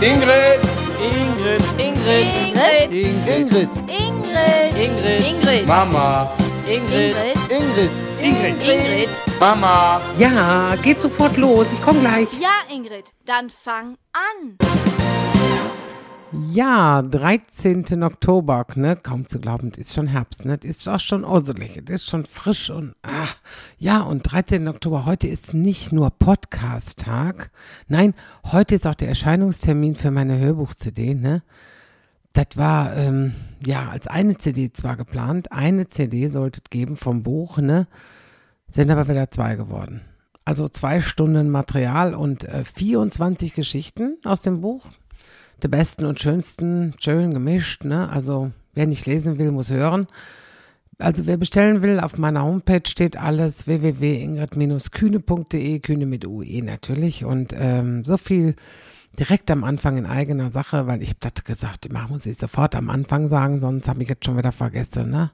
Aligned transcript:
Ingrid. 0.00 0.60
Ingrid. 1.02 1.62
Ingrid. 1.76 2.92
Ingrid. 2.92 2.92
Ingrid. 2.92 3.68
Ingrid. 4.78 5.26
Ingrid. 5.26 5.66
Mama. 5.66 6.28
Ingrid. 6.68 7.16
Ingrid. 7.50 7.90
Ingrid. 8.22 8.62
Ingrid. 8.62 9.10
Mama. 9.40 10.00
Ja, 10.16 10.76
geht 10.84 11.02
sofort 11.02 11.36
los. 11.36 11.66
Ich 11.72 11.82
komme 11.82 11.98
gleich. 11.98 12.28
Ja, 12.40 12.62
Ingrid, 12.72 13.06
dann 13.26 13.50
fang 13.50 13.96
an. 14.12 14.56
Ja, 16.30 17.00
13. 17.00 18.02
Oktober, 18.02 18.66
ne? 18.74 18.96
Kaum 18.96 19.26
zu 19.26 19.38
glauben, 19.38 19.70
es 19.72 19.78
ist 19.78 19.94
schon 19.94 20.08
Herbst, 20.08 20.44
ne? 20.44 20.58
Es 20.62 20.80
ist 20.80 20.88
auch 20.88 21.00
schon 21.00 21.24
auselig, 21.24 21.78
es 21.86 22.02
ist 22.02 22.10
schon 22.10 22.26
frisch 22.26 22.68
und 22.68 22.94
ach, 23.00 23.36
ja, 23.78 24.02
und 24.02 24.30
13. 24.30 24.68
Oktober, 24.68 25.06
heute 25.06 25.26
ist 25.26 25.54
nicht 25.54 25.90
nur 25.90 26.10
Podcast-Tag. 26.10 27.50
Nein, 27.88 28.12
heute 28.44 28.74
ist 28.74 28.86
auch 28.86 28.94
der 28.94 29.08
Erscheinungstermin 29.08 29.94
für 29.94 30.10
meine 30.10 30.38
Hörbuch-CD, 30.38 31.14
ne? 31.14 31.42
Das 32.34 32.48
war, 32.56 32.94
ähm, 32.94 33.32
ja, 33.64 33.88
als 33.88 34.06
eine 34.06 34.36
CD 34.36 34.70
zwar 34.70 34.96
geplant, 34.96 35.50
eine 35.50 35.88
CD 35.88 36.28
sollte 36.28 36.60
es 36.62 36.68
geben 36.68 36.98
vom 36.98 37.22
Buch, 37.22 37.56
ne? 37.56 37.86
Sind 38.70 38.90
aber 38.90 39.08
wieder 39.08 39.30
zwei 39.30 39.54
geworden. 39.54 40.02
Also 40.44 40.68
zwei 40.68 41.00
Stunden 41.00 41.48
Material 41.48 42.14
und 42.14 42.44
äh, 42.44 42.64
24 42.64 43.54
Geschichten 43.54 44.18
aus 44.24 44.42
dem 44.42 44.60
Buch 44.60 44.90
der 45.62 45.68
besten 45.68 46.04
und 46.04 46.20
schönsten, 46.20 46.94
schön 47.00 47.32
gemischt, 47.34 47.84
ne? 47.84 48.08
Also 48.10 48.52
wer 48.74 48.86
nicht 48.86 49.06
lesen 49.06 49.38
will, 49.38 49.50
muss 49.50 49.70
hören. 49.70 50.06
Also 50.98 51.26
wer 51.26 51.36
bestellen 51.36 51.82
will, 51.82 52.00
auf 52.00 52.16
meiner 52.18 52.42
Homepage 52.42 52.82
steht 52.86 53.16
alles 53.16 53.68
www.ingrid-kühne.de, 53.68 55.78
Kühne 55.78 56.06
mit 56.06 56.26
UE 56.26 56.64
natürlich 56.64 57.24
und 57.24 57.54
ähm, 57.56 58.04
so 58.04 58.16
viel 58.16 58.56
direkt 59.18 59.50
am 59.50 59.64
Anfang 59.64 59.96
in 59.96 60.06
eigener 60.06 60.50
Sache, 60.50 60.86
weil 60.88 61.02
ich 61.02 61.08
habe 61.10 61.18
das 61.20 61.44
gesagt, 61.44 61.86
immer 61.86 62.08
muss 62.08 62.26
ich 62.26 62.36
sofort 62.36 62.74
am 62.74 62.90
Anfang 62.90 63.28
sagen, 63.28 63.60
sonst 63.60 63.88
habe 63.88 64.02
ich 64.02 64.08
jetzt 64.08 64.26
schon 64.26 64.36
wieder 64.36 64.50
vergessen, 64.52 65.10
ne? 65.10 65.30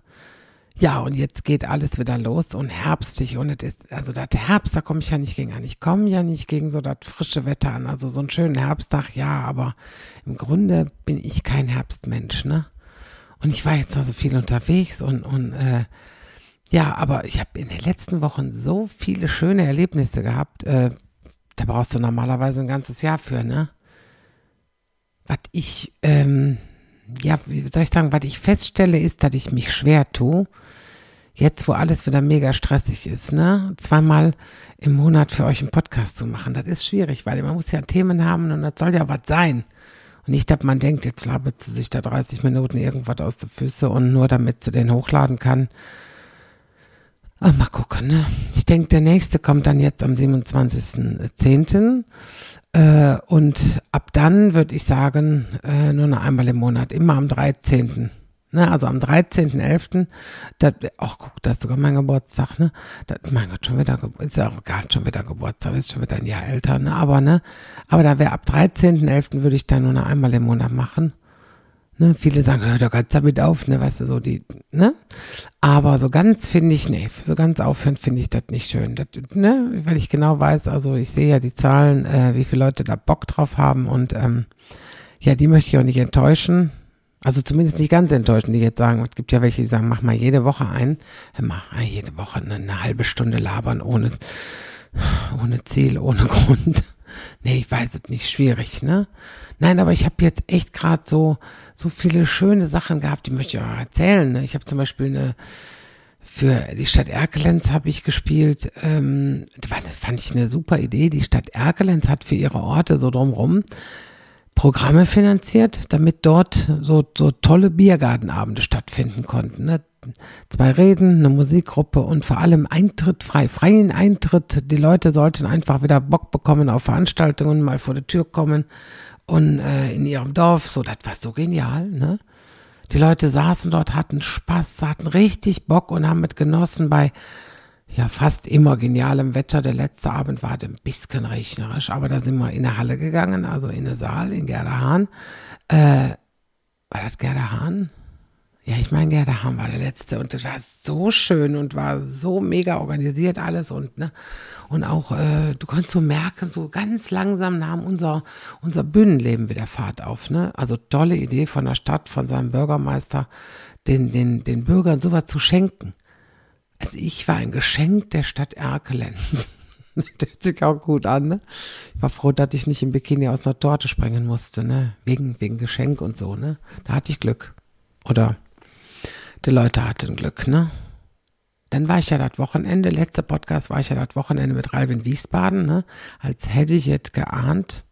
Ja, 0.77 0.98
und 0.98 1.14
jetzt 1.14 1.44
geht 1.44 1.64
alles 1.64 1.98
wieder 2.00 2.19
los 2.19 2.53
und 2.55 2.69
herbstig 2.69 3.39
und 3.39 3.48
es 3.50 3.62
ist, 3.62 3.92
also 3.92 4.12
das 4.12 4.28
Herbst, 4.34 4.75
da 4.75 4.81
komme 4.81 5.00
ich 5.00 5.11
ja 5.11 5.19
nicht 5.19 5.36
gegen 5.36 5.55
an. 5.55 5.62
Ich 5.62 5.78
komme 5.78 6.08
ja 6.08 6.25
nicht 6.25 6.48
gegen 6.48 6.72
so 6.72 6.81
das 6.81 6.97
frische 7.05 7.44
Wetter 7.44 7.72
an. 7.72 7.86
Also 7.86 8.08
so 8.08 8.19
einen 8.19 8.31
schönen 8.31 8.56
Herbsttag, 8.56 9.14
ja, 9.14 9.42
aber 9.42 9.75
im 10.27 10.36
Grunde 10.36 10.91
bin 11.05 11.22
ich 11.22 11.44
kein 11.44 11.69
Herbstmensch, 11.69 12.44
ne? 12.44 12.66
Und 13.41 13.50
ich 13.50 13.64
war 13.64 13.77
jetzt 13.77 13.94
noch 13.94 14.05
so 14.05 14.12
viel 14.12 14.36
unterwegs 14.36 15.00
und, 15.00 15.22
und 15.22 15.53
äh, 15.53 15.84
ja, 16.70 16.97
aber 16.97 17.25
ich 17.25 17.38
habe 17.38 17.61
in 17.61 17.69
den 17.69 17.81
letzten 17.81 18.20
Wochen 18.20 18.53
so 18.53 18.88
viele 18.88 19.28
schöne 19.28 19.64
Erlebnisse 19.66 20.22
gehabt. 20.22 20.64
Äh, 20.64 20.91
da 21.55 21.64
brauchst 21.66 21.94
du 21.94 22.00
normalerweise 22.00 22.61
ein 22.61 22.66
ganzes 22.66 23.00
Jahr 23.03 23.19
für, 23.19 23.44
ne? 23.44 23.70
Was 25.27 25.38
ich, 25.53 25.92
ähm, 26.03 26.59
ja, 27.22 27.38
wie 27.47 27.61
soll 27.61 27.83
ich 27.83 27.91
sagen, 27.91 28.12
was 28.12 28.25
ich 28.25 28.41
feststelle, 28.41 28.98
ist, 28.98 29.22
dass 29.22 29.34
ich 29.34 29.53
mich 29.53 29.72
schwer 29.72 30.11
tue. 30.11 30.48
Jetzt, 31.37 31.67
wo 31.67 31.73
alles 31.73 32.07
wieder 32.07 32.21
mega 32.21 32.53
stressig 32.53 33.09
ist, 33.09 33.33
ne? 33.33 33.75
Zweimal 33.77 34.35
im 34.79 34.93
Monat 34.93 35.33
für 35.33 35.45
euch 35.45 35.61
einen 35.61 35.71
Podcast 35.71 36.17
zu 36.17 36.27
machen. 36.27 36.55
Das 36.55 36.67
ist 36.67 36.87
schwierig, 36.87 37.27
weil 37.27 37.43
man 37.43 37.55
muss 37.55 37.73
ja 37.73 37.81
Themen 37.83 38.25
haben 38.25 38.53
und 38.53 38.63
das 38.63 38.75
soll 38.79 38.95
ja 38.95 39.09
was 39.09 39.23
sein. 39.27 39.65
Und 40.27 40.29
nicht, 40.29 40.49
dass 40.49 40.62
man 40.62 40.79
denkt, 40.79 41.05
jetzt 41.05 41.25
labert 41.25 41.61
sie 41.61 41.73
sich 41.73 41.91
da 41.91 42.01
30 42.01 42.45
Minuten 42.45 42.77
irgendwas 42.77 43.19
aus 43.19 43.37
den 43.39 43.49
Füßen 43.49 43.89
und 43.89 44.12
nur 44.12 44.29
damit 44.29 44.62
sie 44.62 44.71
den 44.71 44.93
hochladen 44.93 45.41
kann. 45.41 45.69
Ah, 47.41 47.53
mal 47.53 47.67
gucken, 47.67 48.07
ne? 48.07 48.25
Ich 48.55 48.65
denke, 48.65 48.87
der 48.89 49.01
nächste 49.01 49.41
kommt 49.41 49.67
dann 49.67 49.81
jetzt 49.81 50.05
am 50.05 50.15
27.10. 50.15 52.05
Äh, 52.73 53.17
und 53.27 53.83
ab 53.91 54.12
dann 54.12 54.55
würde 54.55 54.77
ich 54.77 54.85
sagen, 54.85 55.47
äh, 55.65 55.93
nur 55.93 56.07
noch 56.07 56.23
einmal 56.23 56.47
im 56.47 56.57
Monat, 56.57 56.93
immer 56.93 57.15
am 57.15 57.27
13. 57.27 58.11
Ne, 58.55 58.70
also 58.70 58.86
am 58.86 58.98
13.11., 58.98 60.06
ach 60.98 61.19
guck, 61.19 61.42
das 61.42 61.54
ist 61.54 61.62
sogar 61.62 61.76
mein 61.76 61.97
Geburtstag, 61.97 62.60
ne? 62.60 62.70
Das, 63.09 63.19
mein 63.32 63.50
Gott, 63.50 63.66
schon 63.66 63.81
wieder, 63.81 63.98
ist 64.20 64.37
ja 64.37 64.47
auch 64.47 64.59
egal, 64.59 64.84
schon 64.92 65.04
wieder 65.04 65.25
Geburtstag, 65.25 65.75
ist 65.75 65.91
schon 65.91 66.03
wieder 66.03 66.15
ein 66.15 66.25
Jahr 66.25 66.47
älter, 66.47 66.78
ne? 66.78 66.94
Aber, 66.94 67.20
ne? 67.20 67.43
Aber 67.88 68.04
da 68.04 68.20
wäre 68.20 68.31
ab 68.31 68.43
13.11. 68.47 69.43
würde 69.43 69.56
ich 69.56 69.66
dann 69.66 69.82
nur 69.82 69.93
noch 69.93 70.06
einmal 70.06 70.32
im 70.34 70.44
Monat 70.44 70.70
machen. 70.70 71.14
Ne, 71.98 72.14
viele 72.16 72.44
sagen, 72.44 72.64
hör 72.64 72.78
doch 72.78 72.93
ganz 72.93 73.09
damit 73.09 73.41
auf, 73.41 73.66
ne, 73.66 73.81
weißt 73.81 74.03
du, 74.03 74.06
so 74.06 74.20
die, 74.20 74.44
ne? 74.70 74.94
Aber 75.60 75.98
so 75.98 76.09
ganz 76.09 76.47
finde 76.47 76.76
ich, 76.76 76.88
nee, 76.88 77.10
so 77.26 77.34
ganz 77.34 77.59
aufhören 77.59 77.97
finde 77.97 78.20
ich 78.20 78.31
das 78.31 78.44
nicht 78.50 78.70
schön. 78.70 78.94
Das, 78.94 79.09
ne, 79.34 79.82
weil 79.84 79.97
ich 79.97 80.09
genau 80.09 80.38
weiß, 80.38 80.69
also 80.69 80.94
ich 80.94 81.10
sehe 81.10 81.28
ja 81.28 81.41
die 81.41 81.54
Zahlen, 81.54 82.06
äh, 82.06 82.37
wie 82.37 82.44
viele 82.44 82.66
Leute 82.66 82.84
da 82.84 82.94
Bock 82.94 83.26
drauf 83.26 83.59
haben 83.59 83.88
und 83.88 84.12
ähm, 84.12 84.47
ja, 85.19 85.34
die 85.34 85.48
möchte 85.48 85.70
ich 85.70 85.78
auch 85.78 85.82
nicht 85.82 85.98
enttäuschen. 85.98 86.70
Also 87.25 87.41
zumindest 87.41 87.79
nicht 87.79 87.89
ganz 87.89 88.12
enttäuschen, 88.12 88.53
die 88.53 88.61
jetzt 88.61 88.79
sagen, 88.79 89.03
es 89.03 89.15
gibt 89.15 89.33
ja 89.33 89.41
welche, 89.41 89.62
die 89.62 89.67
sagen, 89.67 89.89
mach 89.89 90.03
mal 90.03 90.15
jede 90.15 90.45
Woche 90.45 90.69
ein, 90.69 90.99
mach 91.41 91.73
mal 91.73 91.83
jede 91.83 92.17
Woche 92.19 92.41
eine, 92.41 92.57
eine 92.57 92.83
halbe 92.83 93.03
Stunde 93.03 93.39
labern 93.39 93.81
ohne, 93.81 94.11
ohne 95.43 95.65
Ziel, 95.65 95.99
ohne 95.99 96.25
Grund. 96.27 96.85
Nee, 97.43 97.57
ich 97.57 97.71
weiß 97.71 97.95
es 97.95 98.11
nicht, 98.11 98.29
schwierig, 98.29 98.83
ne? 98.83 99.09
Nein, 99.59 99.81
aber 99.81 99.93
ich 99.93 100.05
habe 100.05 100.17
jetzt 100.21 100.45
echt 100.49 100.75
gerade 100.75 101.05
so, 101.07 101.39
so 101.75 101.89
viele 101.89 102.27
schöne 102.27 102.67
Sachen 102.67 103.01
gehabt, 103.01 103.27
die 103.27 103.31
möchte 103.31 103.56
ich 103.56 103.62
auch 103.62 103.79
erzählen. 103.79 104.31
Ne? 104.31 104.45
Ich 104.45 104.55
habe 104.55 104.67
zum 104.67 104.77
Beispiel 104.77 105.06
eine, 105.06 105.35
für 106.21 106.75
die 106.77 106.87
Stadt 106.87 107.09
Erkelenz 107.09 107.71
habe 107.71 107.89
ich 107.89 108.03
gespielt. 108.03 108.71
Ähm, 108.83 109.47
das 109.56 109.97
fand 109.97 110.21
ich 110.21 110.33
eine 110.33 110.49
super 110.49 110.79
Idee. 110.79 111.09
Die 111.09 111.23
Stadt 111.23 111.51
Erkelenz 111.51 112.09
hat 112.09 112.25
für 112.25 112.35
ihre 112.35 112.59
Orte 112.59 112.99
so 112.99 113.11
drumrum 113.11 113.62
Programme 114.54 115.06
finanziert, 115.06 115.92
damit 115.92 116.25
dort 116.26 116.70
so, 116.81 117.04
so 117.16 117.31
tolle 117.31 117.70
Biergartenabende 117.70 118.62
stattfinden 118.62 119.25
konnten. 119.25 119.65
Ne? 119.65 119.81
Zwei 120.48 120.70
Reden, 120.70 121.19
eine 121.19 121.28
Musikgruppe 121.28 122.00
und 122.00 122.25
vor 122.25 122.38
allem 122.38 122.66
Eintritt 122.69 123.25
frei, 123.25 123.48
freien 123.48 123.91
Eintritt. 123.91 124.70
Die 124.70 124.76
Leute 124.76 125.12
sollten 125.12 125.47
einfach 125.47 125.82
wieder 125.82 126.00
Bock 126.00 126.31
bekommen 126.31 126.69
auf 126.69 126.84
Veranstaltungen, 126.84 127.62
mal 127.62 127.78
vor 127.78 127.94
die 127.94 128.03
Tür 128.03 128.25
kommen 128.25 128.64
und 129.26 129.59
äh, 129.59 129.93
in 129.93 130.06
ihrem 130.06 130.34
Dorf. 130.34 130.69
So, 130.69 130.82
das 130.82 130.98
war 131.04 131.14
so 131.20 131.32
genial, 131.32 131.88
ne? 131.88 132.19
Die 132.93 132.98
Leute 132.98 133.31
saßen 133.31 133.70
dort, 133.70 133.94
hatten 133.94 134.20
Spaß, 134.20 134.82
hatten 134.82 135.06
richtig 135.06 135.66
Bock 135.66 135.91
und 135.91 136.06
haben 136.06 136.20
mit 136.20 136.37
genossen 136.37 136.91
bei 136.91 137.12
ja 137.97 138.09
fast 138.09 138.47
immer 138.47 138.77
genialem 138.77 139.34
Wetter. 139.34 139.62
Der 139.62 139.75
letzte 139.75 140.10
Abend 140.10 140.43
war 140.43 140.53
ein 140.53 140.77
bisschen 140.82 141.25
regnerisch, 141.25 141.91
aber 141.91 142.09
da 142.09 142.21
sind 142.21 142.37
wir 142.38 142.50
in 142.50 142.62
der 142.62 142.77
Halle 142.77 142.97
gegangen, 142.97 143.44
also 143.44 143.69
in 143.69 143.84
den 143.84 143.97
Saal 143.97 144.32
in 144.32 144.47
Gerda 144.47 145.06
Äh, 145.69 146.10
war 146.91 147.03
das 147.03 147.19
Gerda 147.19 147.53
Hahn? 147.53 147.91
Ja, 148.66 148.77
ich 148.77 148.91
meine, 148.91 149.10
Gerda 149.10 149.43
Hahn 149.43 149.59
war 149.59 149.69
der 149.69 149.78
letzte 149.78 150.19
und 150.19 150.32
das 150.32 150.44
war 150.44 150.56
so 150.59 151.10
schön 151.10 151.55
und 151.56 151.75
war 151.75 152.00
so 152.00 152.41
mega 152.41 152.78
organisiert 152.78 153.38
alles 153.38 153.71
und 153.71 153.99
ne 153.99 154.11
und 154.71 154.84
auch 154.84 155.12
äh, 155.12 155.53
du 155.59 155.66
konntest 155.66 155.91
so 155.91 156.00
merken, 156.00 156.50
so 156.50 156.71
ganz 156.71 157.11
langsam 157.11 157.59
nahm 157.59 157.84
unser 157.84 158.25
unser 158.62 158.82
Bühnenleben 158.82 159.50
wieder 159.50 159.66
Fahrt 159.66 160.03
auf, 160.03 160.31
ne? 160.31 160.50
Also 160.56 160.76
tolle 160.76 161.16
Idee 161.16 161.47
von 161.47 161.66
der 161.66 161.75
Stadt, 161.75 162.09
von 162.09 162.26
seinem 162.26 162.53
Bürgermeister, 162.53 163.28
den 163.87 164.12
den 164.12 164.44
den 164.44 164.65
Bürgern 164.65 165.00
sowas 165.00 165.26
zu 165.26 165.38
schenken. 165.38 165.93
Also 166.79 166.99
ich 166.99 167.27
war 167.29 167.37
ein 167.37 167.53
Geschenk 167.53 168.11
der 168.11 168.23
Stadt 168.23 168.55
Erkelenz. 168.55 169.53
das 169.95 170.31
hört 170.31 170.43
sich 170.43 170.62
auch 170.62 170.81
gut 170.81 171.07
an, 171.07 171.29
ne? 171.29 171.41
Ich 171.95 172.03
war 172.03 172.11
froh, 172.11 172.33
dass 172.33 172.55
ich 172.55 172.67
nicht 172.67 172.83
im 172.83 172.93
Bikini 172.93 173.29
aus 173.29 173.47
einer 173.47 173.59
Torte 173.59 173.89
springen 173.89 174.27
musste, 174.27 174.65
ne? 174.65 174.95
Wegen, 175.05 175.41
wegen 175.41 175.59
Geschenk 175.59 176.01
und 176.01 176.17
so, 176.17 176.37
ne? 176.37 176.59
Da 176.85 176.95
hatte 176.95 177.12
ich 177.12 177.21
Glück. 177.21 177.55
Oder 178.05 178.37
die 179.45 179.51
Leute 179.51 179.87
hatten 179.87 180.17
Glück, 180.17 180.47
ne? 180.47 180.71
Dann 181.71 181.89
war 181.89 181.99
ich 181.99 182.11
ja 182.11 182.19
das 182.19 182.39
Wochenende, 182.39 182.91
letzter 182.91 183.23
Podcast 183.23 183.71
war 183.71 183.81
ich 183.81 183.89
ja 183.89 183.97
das 183.97 184.15
Wochenende 184.15 184.55
mit 184.55 184.73
Ralf 184.73 184.91
in 184.91 185.05
Wiesbaden, 185.05 185.67
ne? 185.67 185.85
Als 186.21 186.49
hätte 186.53 186.75
ich 186.75 186.87
jetzt 186.87 187.12
geahnt. 187.12 187.85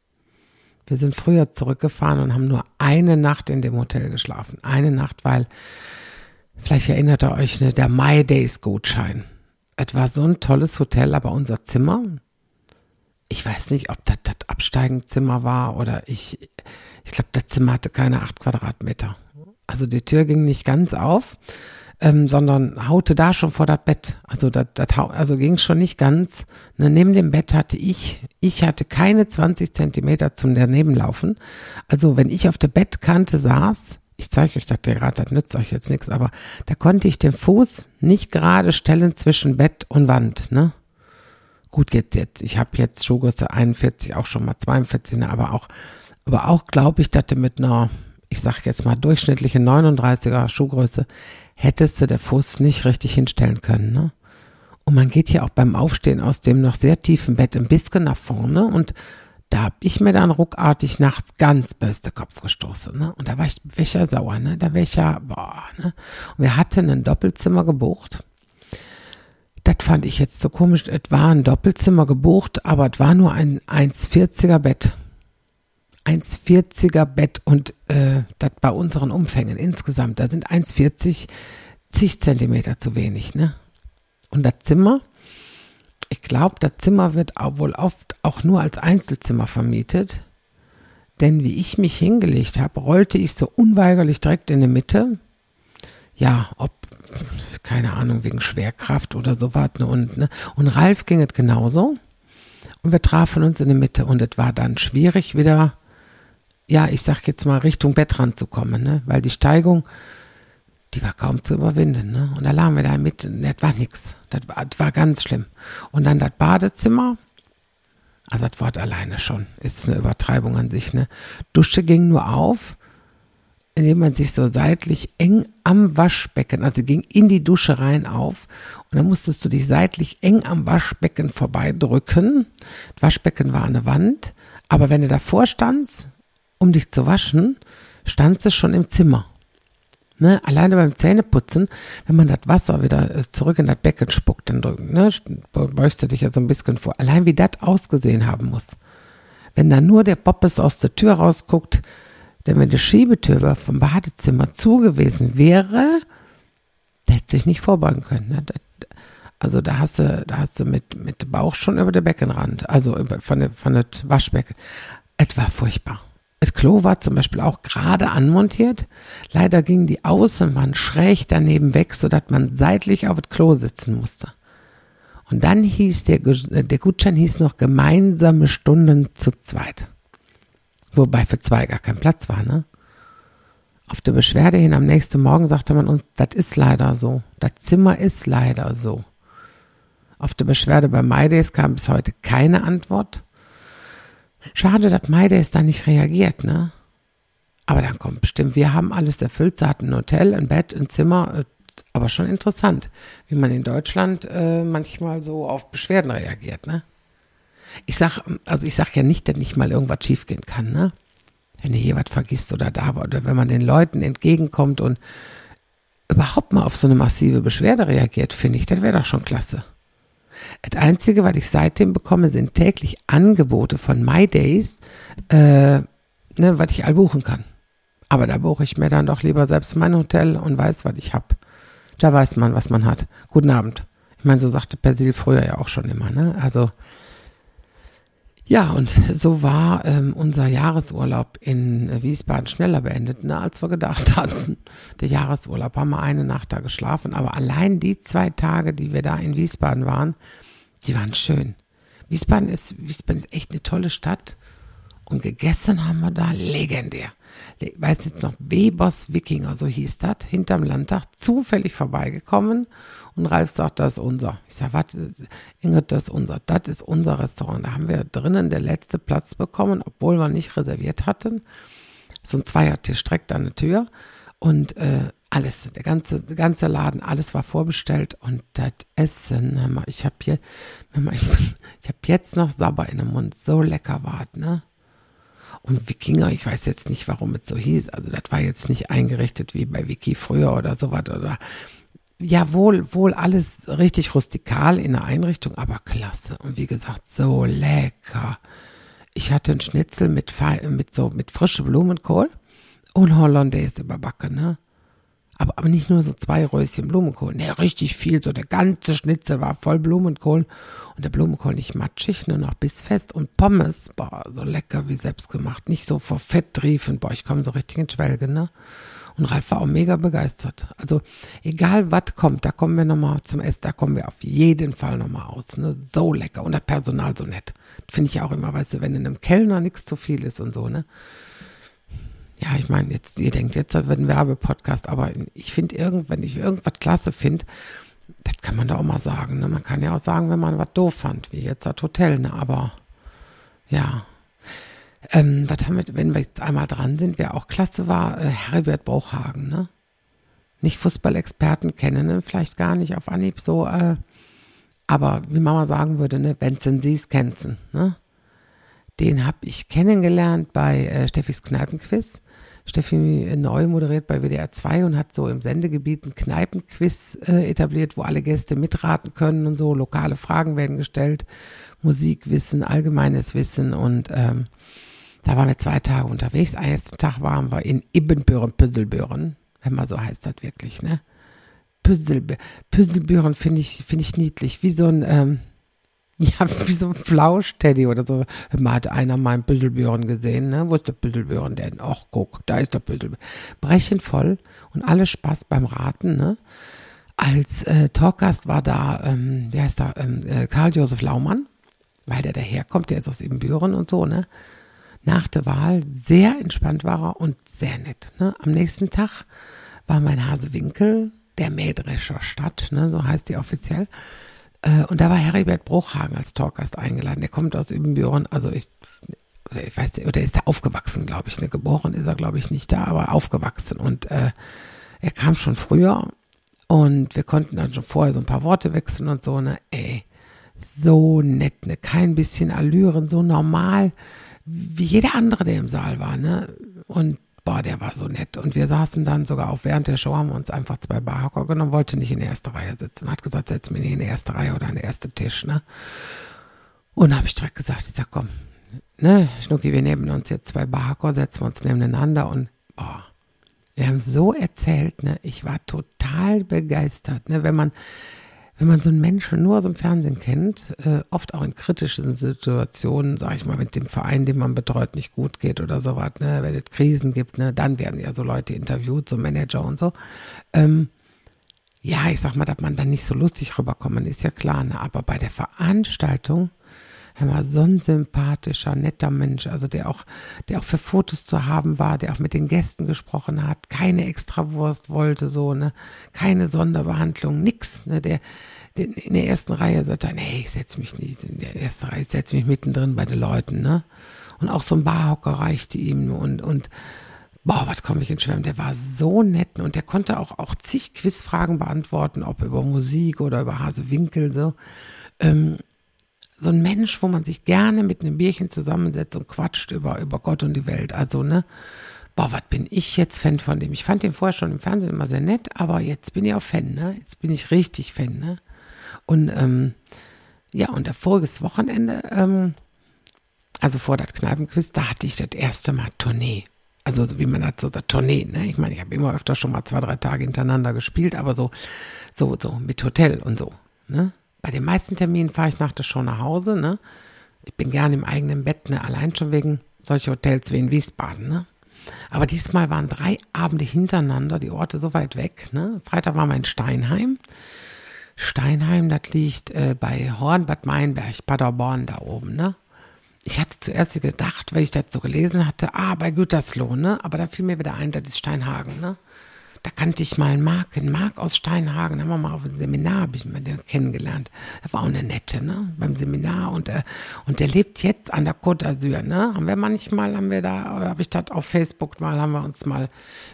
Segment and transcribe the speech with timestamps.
[0.87, 4.58] Wir sind früher zurückgefahren und haben nur eine Nacht in dem Hotel geschlafen.
[4.62, 5.46] Eine Nacht, weil,
[6.62, 9.25] vielleicht erinnert ihr euch, ne, der My Days Gutschein.
[9.76, 12.03] Es war so ein tolles Hotel, aber unser Zimmer,
[13.29, 16.38] ich weiß nicht, ob das das Absteigenzimmer war oder ich,
[17.05, 19.17] ich glaube, das Zimmer hatte keine acht Quadratmeter.
[19.67, 21.38] Also die Tür ging nicht ganz auf,
[22.00, 24.17] ähm, sondern haute da schon vor das Bett.
[24.25, 26.44] Also das, das also ging schon nicht ganz.
[26.76, 31.38] Ne, neben dem Bett hatte ich, ich hatte keine 20 Zentimeter zum daneben laufen.
[31.88, 35.73] Also wenn ich auf der Bettkante saß, ich zeige euch das gerade, das nützt euch
[35.73, 36.31] jetzt nichts, aber
[36.67, 40.73] da konnte ich den Fuß nicht gerade stellen zwischen Bett und Wand, ne?
[41.70, 45.69] Gut, jetzt, jetzt, ich habe jetzt Schuhgröße 41, auch schon mal 42, ne, aber auch
[46.25, 47.91] Aber auch glaube ich, dass du mit einer,
[48.29, 51.06] ich sag jetzt mal, durchschnittlichen 39er Schuhgröße
[51.55, 53.93] hättest du der Fuß nicht richtig hinstellen können.
[53.93, 54.12] Ne?
[54.85, 58.05] Und man geht ja auch beim Aufstehen aus dem noch sehr tiefen Bett ein bisschen
[58.05, 58.94] nach vorne und
[59.52, 62.99] da hab ich mir dann ruckartig nachts ganz böse den Kopf gestoßen.
[62.99, 63.14] Ne?
[63.14, 64.56] Und da war ich, ja sauer, ne?
[64.56, 65.93] Da ja, boah, ne?
[66.38, 68.25] Und wir hatten ein Doppelzimmer gebucht.
[69.62, 70.88] Das fand ich jetzt so komisch.
[70.88, 74.96] Es war ein Doppelzimmer gebucht, aber es war nur ein 1,40er Bett.
[76.06, 81.28] 1,40er Bett und äh, das bei unseren Umfängen insgesamt, da sind 1,40
[81.90, 83.54] zig Zentimeter zu wenig, ne?
[84.31, 85.02] Und das Zimmer,
[86.12, 90.20] ich glaube, das Zimmer wird auch wohl oft auch nur als Einzelzimmer vermietet.
[91.20, 95.19] Denn wie ich mich hingelegt habe, rollte ich so unweigerlich direkt in die Mitte.
[96.14, 96.70] Ja, ob,
[97.62, 99.70] keine Ahnung, wegen Schwerkraft oder sowas.
[99.79, 99.87] Ne?
[99.87, 100.29] Und, ne?
[100.55, 101.97] und Ralf ging es genauso.
[102.82, 105.73] Und wir trafen uns in der Mitte und es war dann schwierig, wieder,
[106.67, 109.03] ja, ich sag jetzt mal, Richtung Bettrand zu kommen, ne?
[109.06, 109.85] weil die Steigung
[110.94, 112.12] die war kaum zu überwinden.
[112.12, 112.34] Ne?
[112.36, 114.16] Und da lagen wir da mit, das war nix.
[114.30, 115.46] Das war, das war ganz schlimm.
[115.90, 117.16] Und dann das Badezimmer,
[118.30, 120.92] also das Wort alleine schon, ist eine Übertreibung an sich.
[120.92, 121.08] Ne?
[121.52, 122.76] Dusche ging nur auf,
[123.74, 128.46] indem man sich so seitlich eng am Waschbecken, also ging in die Dusche rein auf
[128.90, 132.46] und dann musstest du dich seitlich eng am Waschbecken vorbeidrücken.
[132.94, 134.34] Das Waschbecken war an der Wand,
[134.68, 136.08] aber wenn du davor standst,
[136.58, 137.56] um dich zu waschen,
[138.04, 139.31] standst du schon im Zimmer.
[140.22, 141.66] Ne, alleine beim Zähneputzen,
[142.06, 145.10] wenn man das Wasser wieder äh, zurück in das Becken spuckt, dann ne,
[145.50, 146.94] beugst du dich ja so ein bisschen vor.
[146.98, 148.69] Allein wie das ausgesehen haben muss.
[149.56, 151.82] Wenn da nur der Poppes aus der Tür rausguckt,
[152.46, 155.98] denn wenn die Schiebetür vom Badezimmer zu gewesen wäre,
[157.08, 158.28] der hätte sich nicht vorbeugen können.
[158.28, 158.44] Ne?
[159.40, 162.96] Also da hast du, da hast du mit, mit Bauch schon über den Beckenrand, also
[162.96, 164.54] über, von der, von der Waschbecken.
[165.16, 166.00] Es war furchtbar.
[166.42, 168.88] Das Klo war zum Beispiel auch gerade anmontiert.
[169.30, 174.32] Leider ging die Außenwand schräg daneben weg, sodass man seitlich auf das Klo sitzen musste.
[175.30, 179.86] Und dann hieß der, der Gutschein hieß noch gemeinsame Stunden zu zweit.
[180.92, 182.64] Wobei für zwei gar kein Platz war, ne?
[183.86, 187.22] Auf der Beschwerde hin am nächsten Morgen sagte man uns, das ist leider so.
[187.38, 189.04] Das Zimmer ist leider so.
[190.18, 193.22] Auf der Beschwerde bei MyDays kam bis heute keine Antwort.
[194.54, 196.72] Schade, dass Maydays da nicht reagiert, ne?
[197.66, 199.58] Aber dann kommt bestimmt, wir haben alles erfüllt.
[199.58, 201.44] Sie hatten ein Hotel, ein Bett, ein Zimmer, äh,
[201.92, 202.90] aber schon interessant,
[203.28, 206.82] wie man in Deutschland äh, manchmal so auf Beschwerden reagiert, ne?
[207.86, 210.92] Ich sag, also ich sag ja nicht, dass nicht mal irgendwas schiefgehen kann, ne?
[211.62, 214.98] Wenn du hier was vergisst oder da war, oder wenn man den Leuten entgegenkommt und
[216.08, 219.64] überhaupt mal auf so eine massive Beschwerde reagiert, finde ich, das wäre doch schon klasse.
[220.62, 224.80] Das Einzige, was ich seitdem bekomme, sind täglich Angebote von MyDays,
[225.28, 225.86] äh, ne,
[226.38, 227.44] was ich all buchen kann.
[228.08, 231.14] Aber da buche ich mir dann doch lieber selbst mein Hotel und weiß, was ich
[231.14, 231.26] habe.
[231.98, 233.06] Da weiß man, was man hat.
[233.28, 233.86] Guten Abend.
[234.18, 236.36] Ich meine, so sagte Persil früher ja auch schon immer, ne?
[236.40, 236.70] Also,
[238.52, 244.14] ja, und so war ähm, unser Jahresurlaub in Wiesbaden schneller beendet, ne, als wir gedacht
[244.14, 244.58] hatten.
[245.00, 249.00] Der Jahresurlaub haben wir eine Nacht da geschlafen, aber allein die zwei Tage, die wir
[249.00, 250.16] da in Wiesbaden waren,
[250.84, 251.54] die waren schön.
[252.10, 254.37] Wiesbaden ist, Wiesbaden ist echt eine tolle Stadt.
[255.06, 257.11] Und gegessen haben wir da legendär.
[257.59, 262.66] Ich weiß jetzt noch, Webers Wikinger, so hieß das, hinterm Landtag, zufällig vorbeigekommen.
[263.14, 264.38] Und Ralf sagt, das ist unser.
[264.49, 264.97] Ich sage, was,
[265.61, 266.40] Ingrid, das ist unser.
[266.47, 267.66] Das ist unser Restaurant.
[267.66, 271.42] Da haben wir drinnen der letzte Platz bekommen, obwohl wir nicht reserviert hatten.
[272.25, 273.87] So ein Zweiertisch direkt an der Tür.
[274.38, 280.04] Und äh, alles, der ganze, der ganze Laden, alles war vorbestellt und das Essen, ich
[280.04, 280.38] habe hier,
[280.95, 284.62] ich habe jetzt noch Sabber in dem Mund, so lecker war ne?
[285.62, 288.90] Und Wikinger, ich weiß jetzt nicht, warum es so hieß, also das war jetzt nicht
[288.90, 291.38] eingerichtet wie bei Wiki früher oder sowas oder,
[292.23, 297.45] ja, wohl, wohl alles richtig rustikal in der Einrichtung, aber klasse und wie gesagt, so
[297.45, 298.37] lecker.
[299.14, 300.33] Ich hatte einen Schnitzel mit,
[300.69, 302.31] mit so, mit frischem Blumenkohl
[302.95, 304.59] und Hollandaise überbacken, ne?
[305.38, 307.35] Aber, aber nicht nur so zwei Röschen Blumenkohl.
[307.35, 308.23] Ne, richtig viel.
[308.23, 310.47] So der ganze Schnitzel war voll Blumenkohl.
[310.95, 313.12] Und der Blumenkohl nicht matschig, nur noch bissfest.
[313.12, 315.69] Und Pommes, boah, so lecker wie selbst gemacht.
[315.69, 317.00] Nicht so vor Fett triefend.
[317.00, 318.50] Boah, ich komme so richtig in Schwelge, ne?
[319.16, 320.69] Und Ralf war auch mega begeistert.
[320.76, 321.02] Also,
[321.42, 324.99] egal was kommt, da kommen wir nochmal zum Essen, da kommen wir auf jeden Fall
[324.99, 325.57] nochmal aus.
[325.57, 325.76] Ne?
[325.92, 326.45] So lecker.
[326.45, 327.52] Und das Personal so nett.
[327.90, 330.54] Finde ich auch immer, weißt du, wenn in einem Kellner nichts zu viel ist und
[330.54, 330.85] so, ne?
[332.42, 336.23] ja, ich meine, jetzt, ihr denkt, jetzt wird ein Werbepodcast, aber ich finde irgend, wenn
[336.23, 337.45] ich irgendwas klasse finde,
[338.25, 339.38] das kann man da auch mal sagen.
[339.38, 339.49] Ne?
[339.49, 342.33] Man kann ja auch sagen, wenn man was doof fand, wie jetzt das Hotel, ne?
[342.33, 342.73] aber
[343.69, 344.07] ja.
[345.11, 348.25] Ähm, was haben wir, wenn wir jetzt einmal dran sind, wer auch klasse war, äh,
[348.25, 349.68] Heribert Bruchhagen, ne?
[350.61, 353.97] Nicht Fußballexperten kennen ihn vielleicht gar nicht auf Anhieb so, äh,
[354.87, 357.97] aber wie Mama sagen würde, ne, wenn's siehst, kennst ne?
[359.00, 362.21] Den habe ich kennengelernt bei äh, Steffis Kneipenquiz.
[362.64, 362.97] Steffi
[363.37, 368.02] neu moderiert bei WDR 2 und hat so im Sendegebiet ein Kneipenquiz äh, etabliert, wo
[368.02, 369.75] alle Gäste mitraten können und so.
[369.75, 371.26] Lokale Fragen werden gestellt,
[371.82, 374.47] Musikwissen, allgemeines Wissen und ähm,
[375.25, 376.55] da waren wir zwei Tage unterwegs.
[376.55, 381.00] Ersten Tag waren wir in Ibbenbüren, Püsselbüren, wenn man so heißt das wirklich, ne?
[381.83, 385.41] Püsselbüren, Püsselbüren finde ich, finde ich niedlich, wie so ein, ähm,
[386.19, 388.25] ja, wie so ein Flausch-Teddy oder so.
[388.57, 390.69] Man hat einer meinen Büsselbüren gesehen, ne?
[390.69, 391.79] Wo ist der Büsselbüren denn?
[391.81, 393.23] Ach, guck, da ist der Büsselbüren.
[393.61, 394.38] Brechen voll
[394.75, 396.37] und alle Spaß beim Raten, ne?
[397.17, 401.47] Als äh, Talkgast war da, ähm, wie heißt der, ähm, äh, Karl-Josef Laumann,
[402.07, 404.26] weil der daherkommt, der ist aus Ibbenbüren und so, ne?
[405.04, 408.35] Nach der Wahl sehr entspannt war er und sehr nett, ne?
[408.38, 409.25] Am nächsten Tag
[409.87, 412.90] war mein Hasewinkel, der Mähdrescher Stadt, ne?
[412.90, 413.88] So heißt die offiziell
[414.62, 417.21] äh, und da war Heribert Bruchhagen als Talkgast eingeladen.
[417.21, 418.68] Der kommt aus Übenbüren, also ich,
[419.50, 421.40] ich weiß nicht, oder ist da aufgewachsen, glaube ich.
[421.40, 421.49] Ne?
[421.49, 423.78] Geboren ist er, glaube ich, nicht da, aber aufgewachsen.
[423.78, 424.30] Und äh,
[425.00, 426.09] er kam schon früher
[426.68, 429.59] und wir konnten dann schon vorher so ein paar Worte wechseln und so, ne?
[429.71, 430.04] Ey,
[430.59, 431.76] so nett, ne?
[431.76, 433.92] Kein bisschen Allüren, so normal,
[434.44, 436.54] wie jeder andere, der im Saal war, ne?
[436.87, 438.37] Und boah, der war so nett.
[438.37, 441.46] Und wir saßen dann sogar auch während der Show, haben wir uns einfach zwei Barhocker
[441.46, 443.11] genommen, wollte nicht in der ersten Reihe sitzen.
[443.11, 445.62] Hat gesagt, setz mich nicht in die erste Reihe oder an den ersten Tisch, ne?
[446.94, 448.28] Und habe ich direkt gesagt, ich sag, komm,
[448.99, 453.04] ne, Schnucki, wir nehmen uns jetzt zwei Barhocker, setzen wir uns nebeneinander und boah,
[453.75, 455.18] wir haben so erzählt, ne?
[455.22, 457.42] Ich war total begeistert, ne?
[457.42, 457.72] Wenn man
[458.62, 462.14] wenn man so einen Menschen nur aus dem Fernsehen kennt, äh, oft auch in kritischen
[462.14, 466.12] Situationen, sage ich mal, mit dem Verein, den man betreut, nicht gut geht oder sowas,
[466.21, 469.81] ne, wenn es Krisen gibt, ne, dann werden ja so Leute interviewt, so Manager und
[469.81, 469.92] so.
[470.52, 470.90] Ähm,
[471.81, 474.78] ja, ich sag mal, dass man dann nicht so lustig rüberkommen, ist ja klar, ne,
[474.78, 476.50] aber bei der Veranstaltung
[477.14, 480.04] er war so ein sympathischer, netter Mensch, also der auch,
[480.49, 484.07] der auch für Fotos zu haben war, der auch mit den Gästen gesprochen hat, keine
[484.07, 485.73] Extrawurst wollte, so, ne,
[486.12, 488.21] keine Sonderbehandlung, nix, ne, der,
[488.76, 491.87] der in der ersten Reihe sagt er, nee, ich setz mich nicht in der ersten
[491.87, 493.85] Reihe, ich setz mich mittendrin bei den Leuten, ne,
[494.40, 496.71] und auch so ein Barhocker reichte ihm und, und,
[497.45, 500.54] boah, was komme ich in Schwärmen, der war so nett und der konnte auch, auch
[500.54, 504.54] zig Quizfragen beantworten, ob über Musik oder über Hasewinkel, so,
[505.21, 505.59] ähm,
[506.42, 510.18] so ein Mensch, wo man sich gerne mit einem Bierchen zusammensetzt und quatscht über, über
[510.18, 510.92] Gott und die Welt.
[510.92, 511.44] Also, ne?
[512.16, 513.72] Boah, was bin ich jetzt Fan von dem?
[513.72, 516.42] Ich fand den vorher schon im Fernsehen immer sehr nett, aber jetzt bin ich auch
[516.42, 516.94] Fan, ne?
[516.99, 518.38] Jetzt bin ich richtig Fan, ne?
[519.06, 519.75] Und, ähm,
[520.52, 522.54] ja, und der voriges Wochenende, ähm,
[523.61, 526.44] also vor das Kneipenquiz, da hatte ich das erste Mal Tournee.
[526.84, 528.46] Also so wie man hat so sagt, Tournee, ne?
[528.46, 531.52] Ich meine, ich habe immer öfter schon mal zwei, drei Tage hintereinander gespielt, aber so,
[532.12, 533.52] so, so mit Hotel und so,
[533.87, 534.12] ne?
[534.42, 536.78] Bei den meisten Terminen fahre ich nach der Show nach Hause, ne?
[537.44, 538.84] Ich bin gerne im eigenen Bett, ne?
[538.84, 541.46] Allein schon wegen solcher Hotels wie in Wiesbaden, ne?
[542.11, 545.80] Aber diesmal waren drei Abende hintereinander, die Orte so weit weg, ne?
[545.84, 547.18] Freitag war mein Steinheim.
[548.16, 552.56] Steinheim, das liegt äh, bei Horn, Bad Meinberg, Paderborn da oben, ne?
[553.25, 556.99] Ich hatte zuerst gedacht, weil ich das so gelesen hatte, ah, bei Gütersloh, ne?
[557.04, 558.96] Aber dann fiel mir wieder ein, das ist Steinhagen, ne?
[559.64, 562.45] Da kannte ich mal einen Marc, einen Marc aus Steinhagen, da haben wir mal auf
[562.45, 564.28] einem Seminar, habe ich mal den kennengelernt.
[564.64, 566.83] Der war auch eine nette, ne, beim Seminar und, äh,
[567.26, 569.35] und der lebt jetzt an der Côte d'Azur, ne.
[569.35, 572.66] Haben wir manchmal, haben wir da, habe ich das auf Facebook mal, haben wir uns
[572.66, 572.88] mal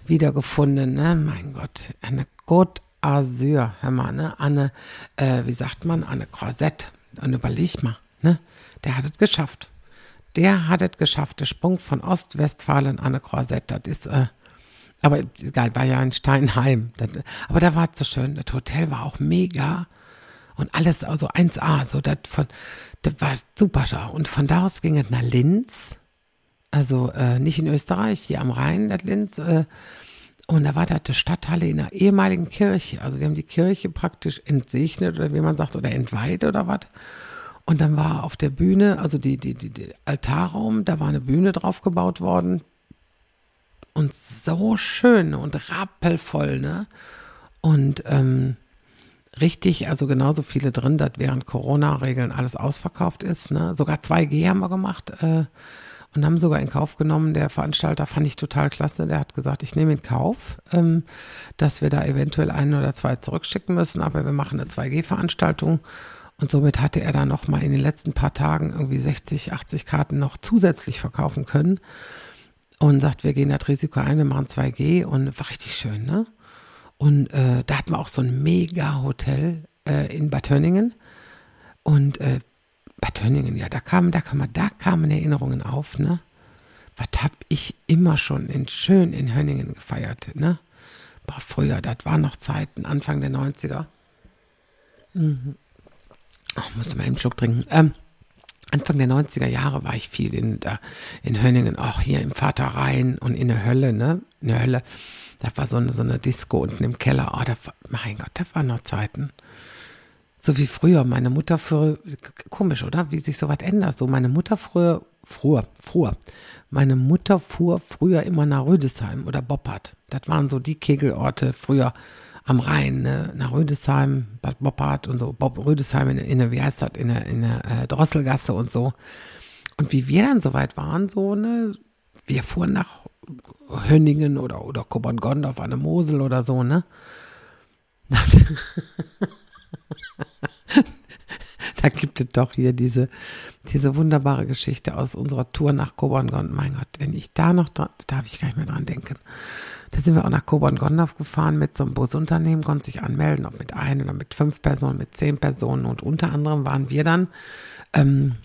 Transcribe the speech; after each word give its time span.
wiedergefunden, 0.06 0.92
ne. 0.92 1.14
Mein 1.14 1.54
Gott, 1.54 1.94
eine 2.02 2.26
Côte 2.46 2.82
d'Azur, 3.02 3.72
hör 3.80 3.90
mal, 3.90 4.12
ne, 4.12 4.38
Anne, 4.38 4.70
äh, 5.16 5.44
wie 5.46 5.52
sagt 5.52 5.86
man, 5.86 6.04
Anne 6.04 6.26
Croisette. 6.26 6.88
Und 7.22 7.32
überleg 7.32 7.82
mal, 7.82 7.96
ne, 8.20 8.38
der 8.84 8.98
hat 8.98 9.06
es 9.06 9.16
geschafft. 9.16 9.70
Der 10.36 10.68
hat 10.68 10.82
es 10.82 10.98
geschafft, 10.98 11.40
der 11.40 11.46
Sprung 11.46 11.78
von 11.78 12.00
Ostwestfalen 12.00 12.98
an 12.98 13.06
eine 13.06 13.20
Croisette, 13.20 13.80
das 13.80 13.90
ist, 13.90 14.06
äh, 14.06 14.26
aber 15.02 15.20
egal, 15.40 15.74
war 15.74 15.84
ja 15.84 16.02
in 16.02 16.12
Steinheim. 16.12 16.90
Aber 17.48 17.60
da 17.60 17.74
war 17.74 17.88
es 17.92 17.98
so 17.98 18.04
schön. 18.04 18.34
Das 18.34 18.52
Hotel 18.52 18.90
war 18.90 19.04
auch 19.04 19.20
mega. 19.20 19.86
Und 20.56 20.74
alles, 20.74 21.04
also 21.04 21.28
1A, 21.28 21.86
so 21.86 22.00
das 22.00 22.18
von, 22.28 22.46
das 23.02 23.14
war 23.20 23.32
super 23.56 23.84
da. 23.88 24.06
Und 24.06 24.26
von 24.26 24.46
da 24.46 24.66
aus 24.66 24.82
ging 24.82 24.98
es 24.98 25.10
nach 25.10 25.22
Linz. 25.22 25.96
Also 26.70 27.10
äh, 27.12 27.38
nicht 27.38 27.58
in 27.58 27.68
Österreich, 27.68 28.20
hier 28.20 28.40
am 28.40 28.50
Rhein, 28.50 28.88
das 28.88 29.02
Linz. 29.04 29.38
Äh, 29.38 29.64
und 30.48 30.64
da 30.64 30.74
war 30.74 30.86
da 30.86 30.98
die 30.98 31.14
Stadthalle 31.14 31.68
in 31.68 31.78
einer 31.78 31.92
ehemaligen 31.92 32.48
Kirche. 32.48 33.00
Also 33.02 33.18
die 33.18 33.24
haben 33.24 33.34
die 33.34 33.42
Kirche 33.44 33.88
praktisch 33.90 34.42
entsegnet 34.46 35.16
oder 35.16 35.32
wie 35.32 35.40
man 35.40 35.56
sagt, 35.56 35.76
oder 35.76 35.92
entweiht 35.92 36.42
oder 36.42 36.66
was. 36.66 36.80
Und 37.64 37.80
dann 37.80 37.96
war 37.96 38.24
auf 38.24 38.36
der 38.36 38.50
Bühne, 38.50 38.98
also 38.98 39.18
die, 39.18 39.36
die, 39.36 39.54
die, 39.54 39.70
die 39.70 39.92
Altarraum, 40.06 40.84
da 40.84 40.98
war 41.00 41.08
eine 41.08 41.20
Bühne 41.20 41.52
drauf 41.52 41.82
gebaut 41.82 42.20
worden 42.20 42.62
und 43.98 44.14
so 44.14 44.76
schön 44.76 45.34
und 45.34 45.70
rappelvoll, 45.72 46.60
ne? 46.60 46.86
Und 47.60 48.04
ähm, 48.06 48.56
richtig, 49.40 49.88
also 49.88 50.06
genauso 50.06 50.42
viele 50.42 50.70
drin, 50.70 50.98
dass 50.98 51.10
während 51.16 51.46
Corona-Regeln 51.46 52.30
alles 52.30 52.54
ausverkauft 52.54 53.24
ist, 53.24 53.50
ne? 53.50 53.74
Sogar 53.76 53.96
2G 53.96 54.48
haben 54.48 54.60
wir 54.60 54.68
gemacht 54.68 55.12
äh, 55.20 55.46
und 56.14 56.24
haben 56.24 56.38
sogar 56.38 56.60
in 56.60 56.70
Kauf 56.70 56.96
genommen. 56.96 57.34
Der 57.34 57.50
Veranstalter 57.50 58.06
fand 58.06 58.24
ich 58.28 58.36
total 58.36 58.70
klasse. 58.70 59.08
Der 59.08 59.18
hat 59.18 59.34
gesagt, 59.34 59.64
ich 59.64 59.74
nehme 59.74 59.94
in 59.94 60.02
Kauf, 60.02 60.58
ähm, 60.72 61.02
dass 61.56 61.82
wir 61.82 61.90
da 61.90 62.04
eventuell 62.04 62.52
einen 62.52 62.74
oder 62.74 62.94
zwei 62.94 63.16
zurückschicken 63.16 63.74
müssen, 63.74 64.00
aber 64.00 64.24
wir 64.24 64.32
machen 64.32 64.60
eine 64.60 64.70
2G-Veranstaltung. 64.70 65.80
Und 66.40 66.52
somit 66.52 66.80
hatte 66.80 67.00
er 67.00 67.10
dann 67.10 67.26
noch 67.26 67.48
mal 67.48 67.64
in 67.64 67.72
den 67.72 67.80
letzten 67.80 68.12
paar 68.12 68.32
Tagen 68.32 68.70
irgendwie 68.70 68.98
60, 68.98 69.52
80 69.52 69.86
Karten 69.86 70.20
noch 70.20 70.36
zusätzlich 70.36 71.00
verkaufen 71.00 71.46
können. 71.46 71.80
Und 72.80 73.00
sagt, 73.00 73.24
wir 73.24 73.32
gehen 73.32 73.48
das 73.48 73.66
Risiko 73.66 74.00
ein, 74.00 74.18
wir 74.18 74.24
machen 74.24 74.46
2G 74.46 75.04
und 75.04 75.38
war 75.38 75.50
richtig 75.50 75.74
schön, 75.74 76.04
ne? 76.06 76.26
Und 76.96 77.32
äh, 77.32 77.62
da 77.66 77.78
hatten 77.78 77.92
wir 77.92 77.98
auch 77.98 78.08
so 78.08 78.22
ein 78.22 78.42
Mega-Hotel 78.42 79.64
äh, 79.88 80.14
in 80.14 80.30
Bad 80.30 80.50
Hönningen. 80.50 80.94
Und 81.82 82.20
äh, 82.20 82.40
Bad 83.00 83.22
Hönningen, 83.22 83.56
ja, 83.56 83.68
da 83.68 83.80
kamen, 83.80 84.10
da 84.10 84.20
kamen, 84.20 84.52
da 84.52 84.68
kamen 84.68 85.10
Erinnerungen 85.10 85.62
auf, 85.62 85.98
ne? 85.98 86.20
Was 86.96 87.22
hab 87.22 87.32
ich 87.48 87.76
immer 87.86 88.16
schon 88.16 88.48
in 88.48 88.66
schön 88.68 89.12
in 89.12 89.34
Hönningen 89.34 89.74
gefeiert, 89.74 90.30
ne? 90.34 90.58
Boah, 91.26 91.40
früher, 91.40 91.80
das 91.80 91.98
waren 92.04 92.20
noch 92.20 92.36
Zeiten, 92.36 92.86
Anfang 92.86 93.20
der 93.20 93.30
90er. 93.30 93.86
Mhm. 95.14 95.56
Oh, 96.56 96.76
musste 96.76 96.96
mal 96.96 97.04
einen 97.04 97.18
Schluck 97.18 97.36
trinken. 97.36 97.64
Ähm, 97.70 97.92
Anfang 98.70 98.98
der 98.98 99.08
90er 99.08 99.46
Jahre 99.46 99.84
war 99.84 99.94
ich 99.94 100.08
viel 100.08 100.34
in, 100.34 100.60
da, 100.60 100.78
in 101.22 101.42
Hönningen, 101.42 101.76
auch 101.76 102.00
hier 102.00 102.20
im 102.20 102.32
Vaterrhein 102.32 103.18
und 103.18 103.34
in 103.34 103.48
der 103.48 103.64
Hölle, 103.64 103.92
ne? 103.92 104.20
In 104.40 104.48
der 104.48 104.62
Hölle. 104.62 104.82
Da 105.40 105.50
war 105.54 105.66
so 105.66 105.76
eine, 105.76 105.92
so 105.92 106.02
eine 106.02 106.18
Disco 106.18 106.58
unten 106.58 106.84
im 106.84 106.98
Keller. 106.98 107.32
Oh, 107.34 107.42
da 107.44 107.54
mein 107.88 108.18
Gott, 108.18 108.30
das 108.34 108.46
waren 108.54 108.66
noch 108.66 108.80
Zeiten. 108.80 109.30
So 110.38 110.58
wie 110.58 110.66
früher. 110.66 111.04
Meine 111.04 111.30
Mutter 111.30 111.58
früher, 111.58 111.98
komisch, 112.50 112.84
oder? 112.84 113.10
Wie 113.10 113.20
sich 113.20 113.38
sowas 113.38 113.58
ändert. 113.60 113.96
So 113.96 114.06
meine 114.06 114.28
Mutter 114.28 114.56
früher, 114.56 115.02
früher, 115.24 115.66
früher. 115.82 116.16
Meine 116.70 116.96
Mutter 116.96 117.40
fuhr 117.40 117.78
früher 117.78 118.22
immer 118.24 118.46
nach 118.46 118.66
Rüdesheim 118.66 119.26
oder 119.26 119.42
Boppard. 119.42 119.96
Das 120.10 120.22
waren 120.26 120.48
so 120.48 120.58
die 120.58 120.74
Kegelorte 120.74 121.52
früher 121.52 121.94
am 122.48 122.60
Rhein, 122.60 123.02
ne? 123.02 123.32
nach 123.36 123.52
Rüdesheim, 123.52 124.38
Bad 124.40 124.60
Boppard 124.60 125.06
und 125.06 125.18
so, 125.18 125.34
Bob 125.34 125.58
Rüdesheim 125.66 126.08
in, 126.08 126.16
in 126.16 126.38
der, 126.38 126.50
wie 126.50 126.62
heißt 126.62 126.80
das, 126.80 126.92
in 126.96 127.08
der, 127.08 127.26
in 127.26 127.42
der 127.42 127.82
äh, 127.82 127.86
Drosselgasse 127.86 128.54
und 128.54 128.70
so. 128.70 128.94
Und 129.76 129.92
wie 129.92 130.08
wir 130.08 130.22
dann 130.22 130.40
soweit 130.40 130.78
waren, 130.78 131.10
so, 131.10 131.34
ne, 131.34 131.74
wir 132.26 132.42
fuhren 132.42 132.72
nach 132.72 133.06
Hönningen 133.86 134.38
oder, 134.38 134.64
oder 134.64 134.82
Kobern-Gondorf 134.82 135.60
an 135.60 135.68
der 135.70 135.78
Mosel 135.78 136.22
oder 136.22 136.42
so, 136.42 136.62
ne? 136.62 136.84
da 141.82 141.90
gibt 141.90 142.18
es 142.18 142.28
doch 142.28 142.54
hier 142.54 142.72
diese, 142.72 143.10
diese 143.70 143.94
wunderbare 143.94 144.46
Geschichte 144.46 144.96
aus 144.96 145.14
unserer 145.14 145.52
Tour 145.52 145.74
nach 145.74 145.96
Kobern-Gondorf. 145.96 146.56
Mein 146.56 146.72
Gott, 146.76 146.88
wenn 146.98 147.12
ich 147.12 147.34
da 147.34 147.52
noch, 147.52 147.68
dran, 147.68 147.90
da 148.06 148.16
darf 148.16 148.24
ich 148.24 148.40
gar 148.40 148.46
nicht 148.46 148.56
mehr 148.56 148.64
dran 148.64 148.86
denken. 148.86 149.18
Da 149.90 150.00
sind 150.00 150.14
wir 150.14 150.24
auch 150.24 150.30
nach 150.30 150.44
Kobern-Gondorf 150.44 151.16
gefahren 151.16 151.58
mit 151.58 151.76
so 151.76 151.84
einem 151.84 151.94
Busunternehmen, 151.94 152.64
konnte 152.64 152.84
sich 152.84 153.02
anmelden, 153.02 153.46
ob 153.46 153.58
mit 153.58 153.74
ein 153.74 154.02
oder 154.02 154.12
mit 154.12 154.34
fünf 154.34 154.60
Personen, 154.60 154.98
mit 154.98 155.16
zehn 155.16 155.38
Personen. 155.38 155.86
Und 155.86 156.02
unter 156.02 156.32
anderem 156.32 156.64
waren 156.64 156.90
wir 156.90 157.04
dann, 157.04 157.28
ähm, 157.92 158.36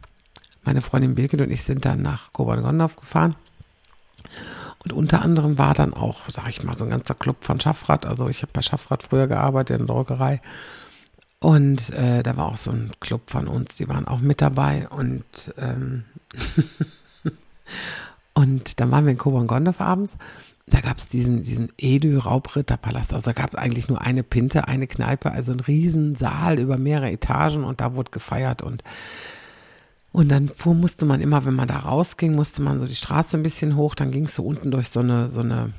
meine 0.63 0.81
Freundin 0.81 1.15
Birgit 1.15 1.41
und 1.41 1.51
ich 1.51 1.63
sind 1.63 1.85
dann 1.85 2.01
nach 2.01 2.31
Kobern-Gondorf 2.31 2.95
gefahren. 2.95 3.35
Und 4.83 4.93
unter 4.93 5.21
anderem 5.21 5.57
war 5.57 5.73
dann 5.73 5.93
auch, 5.93 6.29
sag 6.29 6.47
ich 6.49 6.63
mal, 6.63 6.77
so 6.77 6.85
ein 6.85 6.89
ganzer 6.89 7.15
Club 7.15 7.43
von 7.43 7.59
Schaffrat. 7.59 8.05
Also 8.05 8.29
ich 8.29 8.41
habe 8.41 8.51
bei 8.53 8.61
Schaffrat 8.61 9.03
früher 9.03 9.27
gearbeitet 9.27 9.79
in 9.79 9.87
der 9.87 9.95
Druckerei. 9.95 10.41
Und 11.39 11.89
äh, 11.91 12.23
da 12.23 12.37
war 12.37 12.47
auch 12.47 12.57
so 12.57 12.71
ein 12.71 12.91
Club 13.01 13.29
von 13.29 13.47
uns, 13.47 13.75
die 13.75 13.89
waren 13.89 14.07
auch 14.07 14.19
mit 14.19 14.41
dabei. 14.41 14.87
Und, 14.89 15.53
ähm 15.57 16.05
und 18.33 18.79
dann 18.79 18.91
waren 18.91 19.05
wir 19.05 19.11
in 19.11 19.17
Kobern-Gondorf 19.17 19.81
abends 19.81 20.17
da 20.65 20.79
gab 20.79 20.97
es 20.97 21.07
diesen, 21.07 21.43
diesen 21.43 21.69
Edü-Raubritterpalast. 21.77 23.13
Also 23.13 23.31
da 23.31 23.33
gab 23.33 23.53
es 23.53 23.59
eigentlich 23.59 23.89
nur 23.89 24.01
eine 24.01 24.23
Pinte, 24.23 24.67
eine 24.67 24.87
Kneipe, 24.87 25.31
also 25.31 25.51
ein 25.51 25.59
Riesensaal 25.59 26.59
über 26.59 26.77
mehrere 26.77 27.11
Etagen 27.11 27.63
und 27.63 27.81
da 27.81 27.95
wurde 27.95 28.11
gefeiert 28.11 28.61
und 28.61 28.83
und 30.13 30.29
dann 30.29 30.47
fuhr, 30.47 30.75
musste 30.75 31.05
man 31.05 31.21
immer, 31.21 31.43
wenn 31.43 31.55
man 31.55 31.67
da 31.67 31.79
rausging, 31.79 32.35
musste 32.35 32.61
man 32.61 32.79
so 32.79 32.85
die 32.85 32.93
Straße 32.93 33.35
ein 33.35 33.41
bisschen 33.41 33.75
hoch, 33.75 33.95
dann 33.95 34.11
ging 34.11 34.25
es 34.25 34.35
so 34.35 34.43
unten 34.43 34.69
durch 34.69 34.89
so 34.89 34.99
eine, 34.99 35.29
so 35.29 35.39
eine 35.39 35.73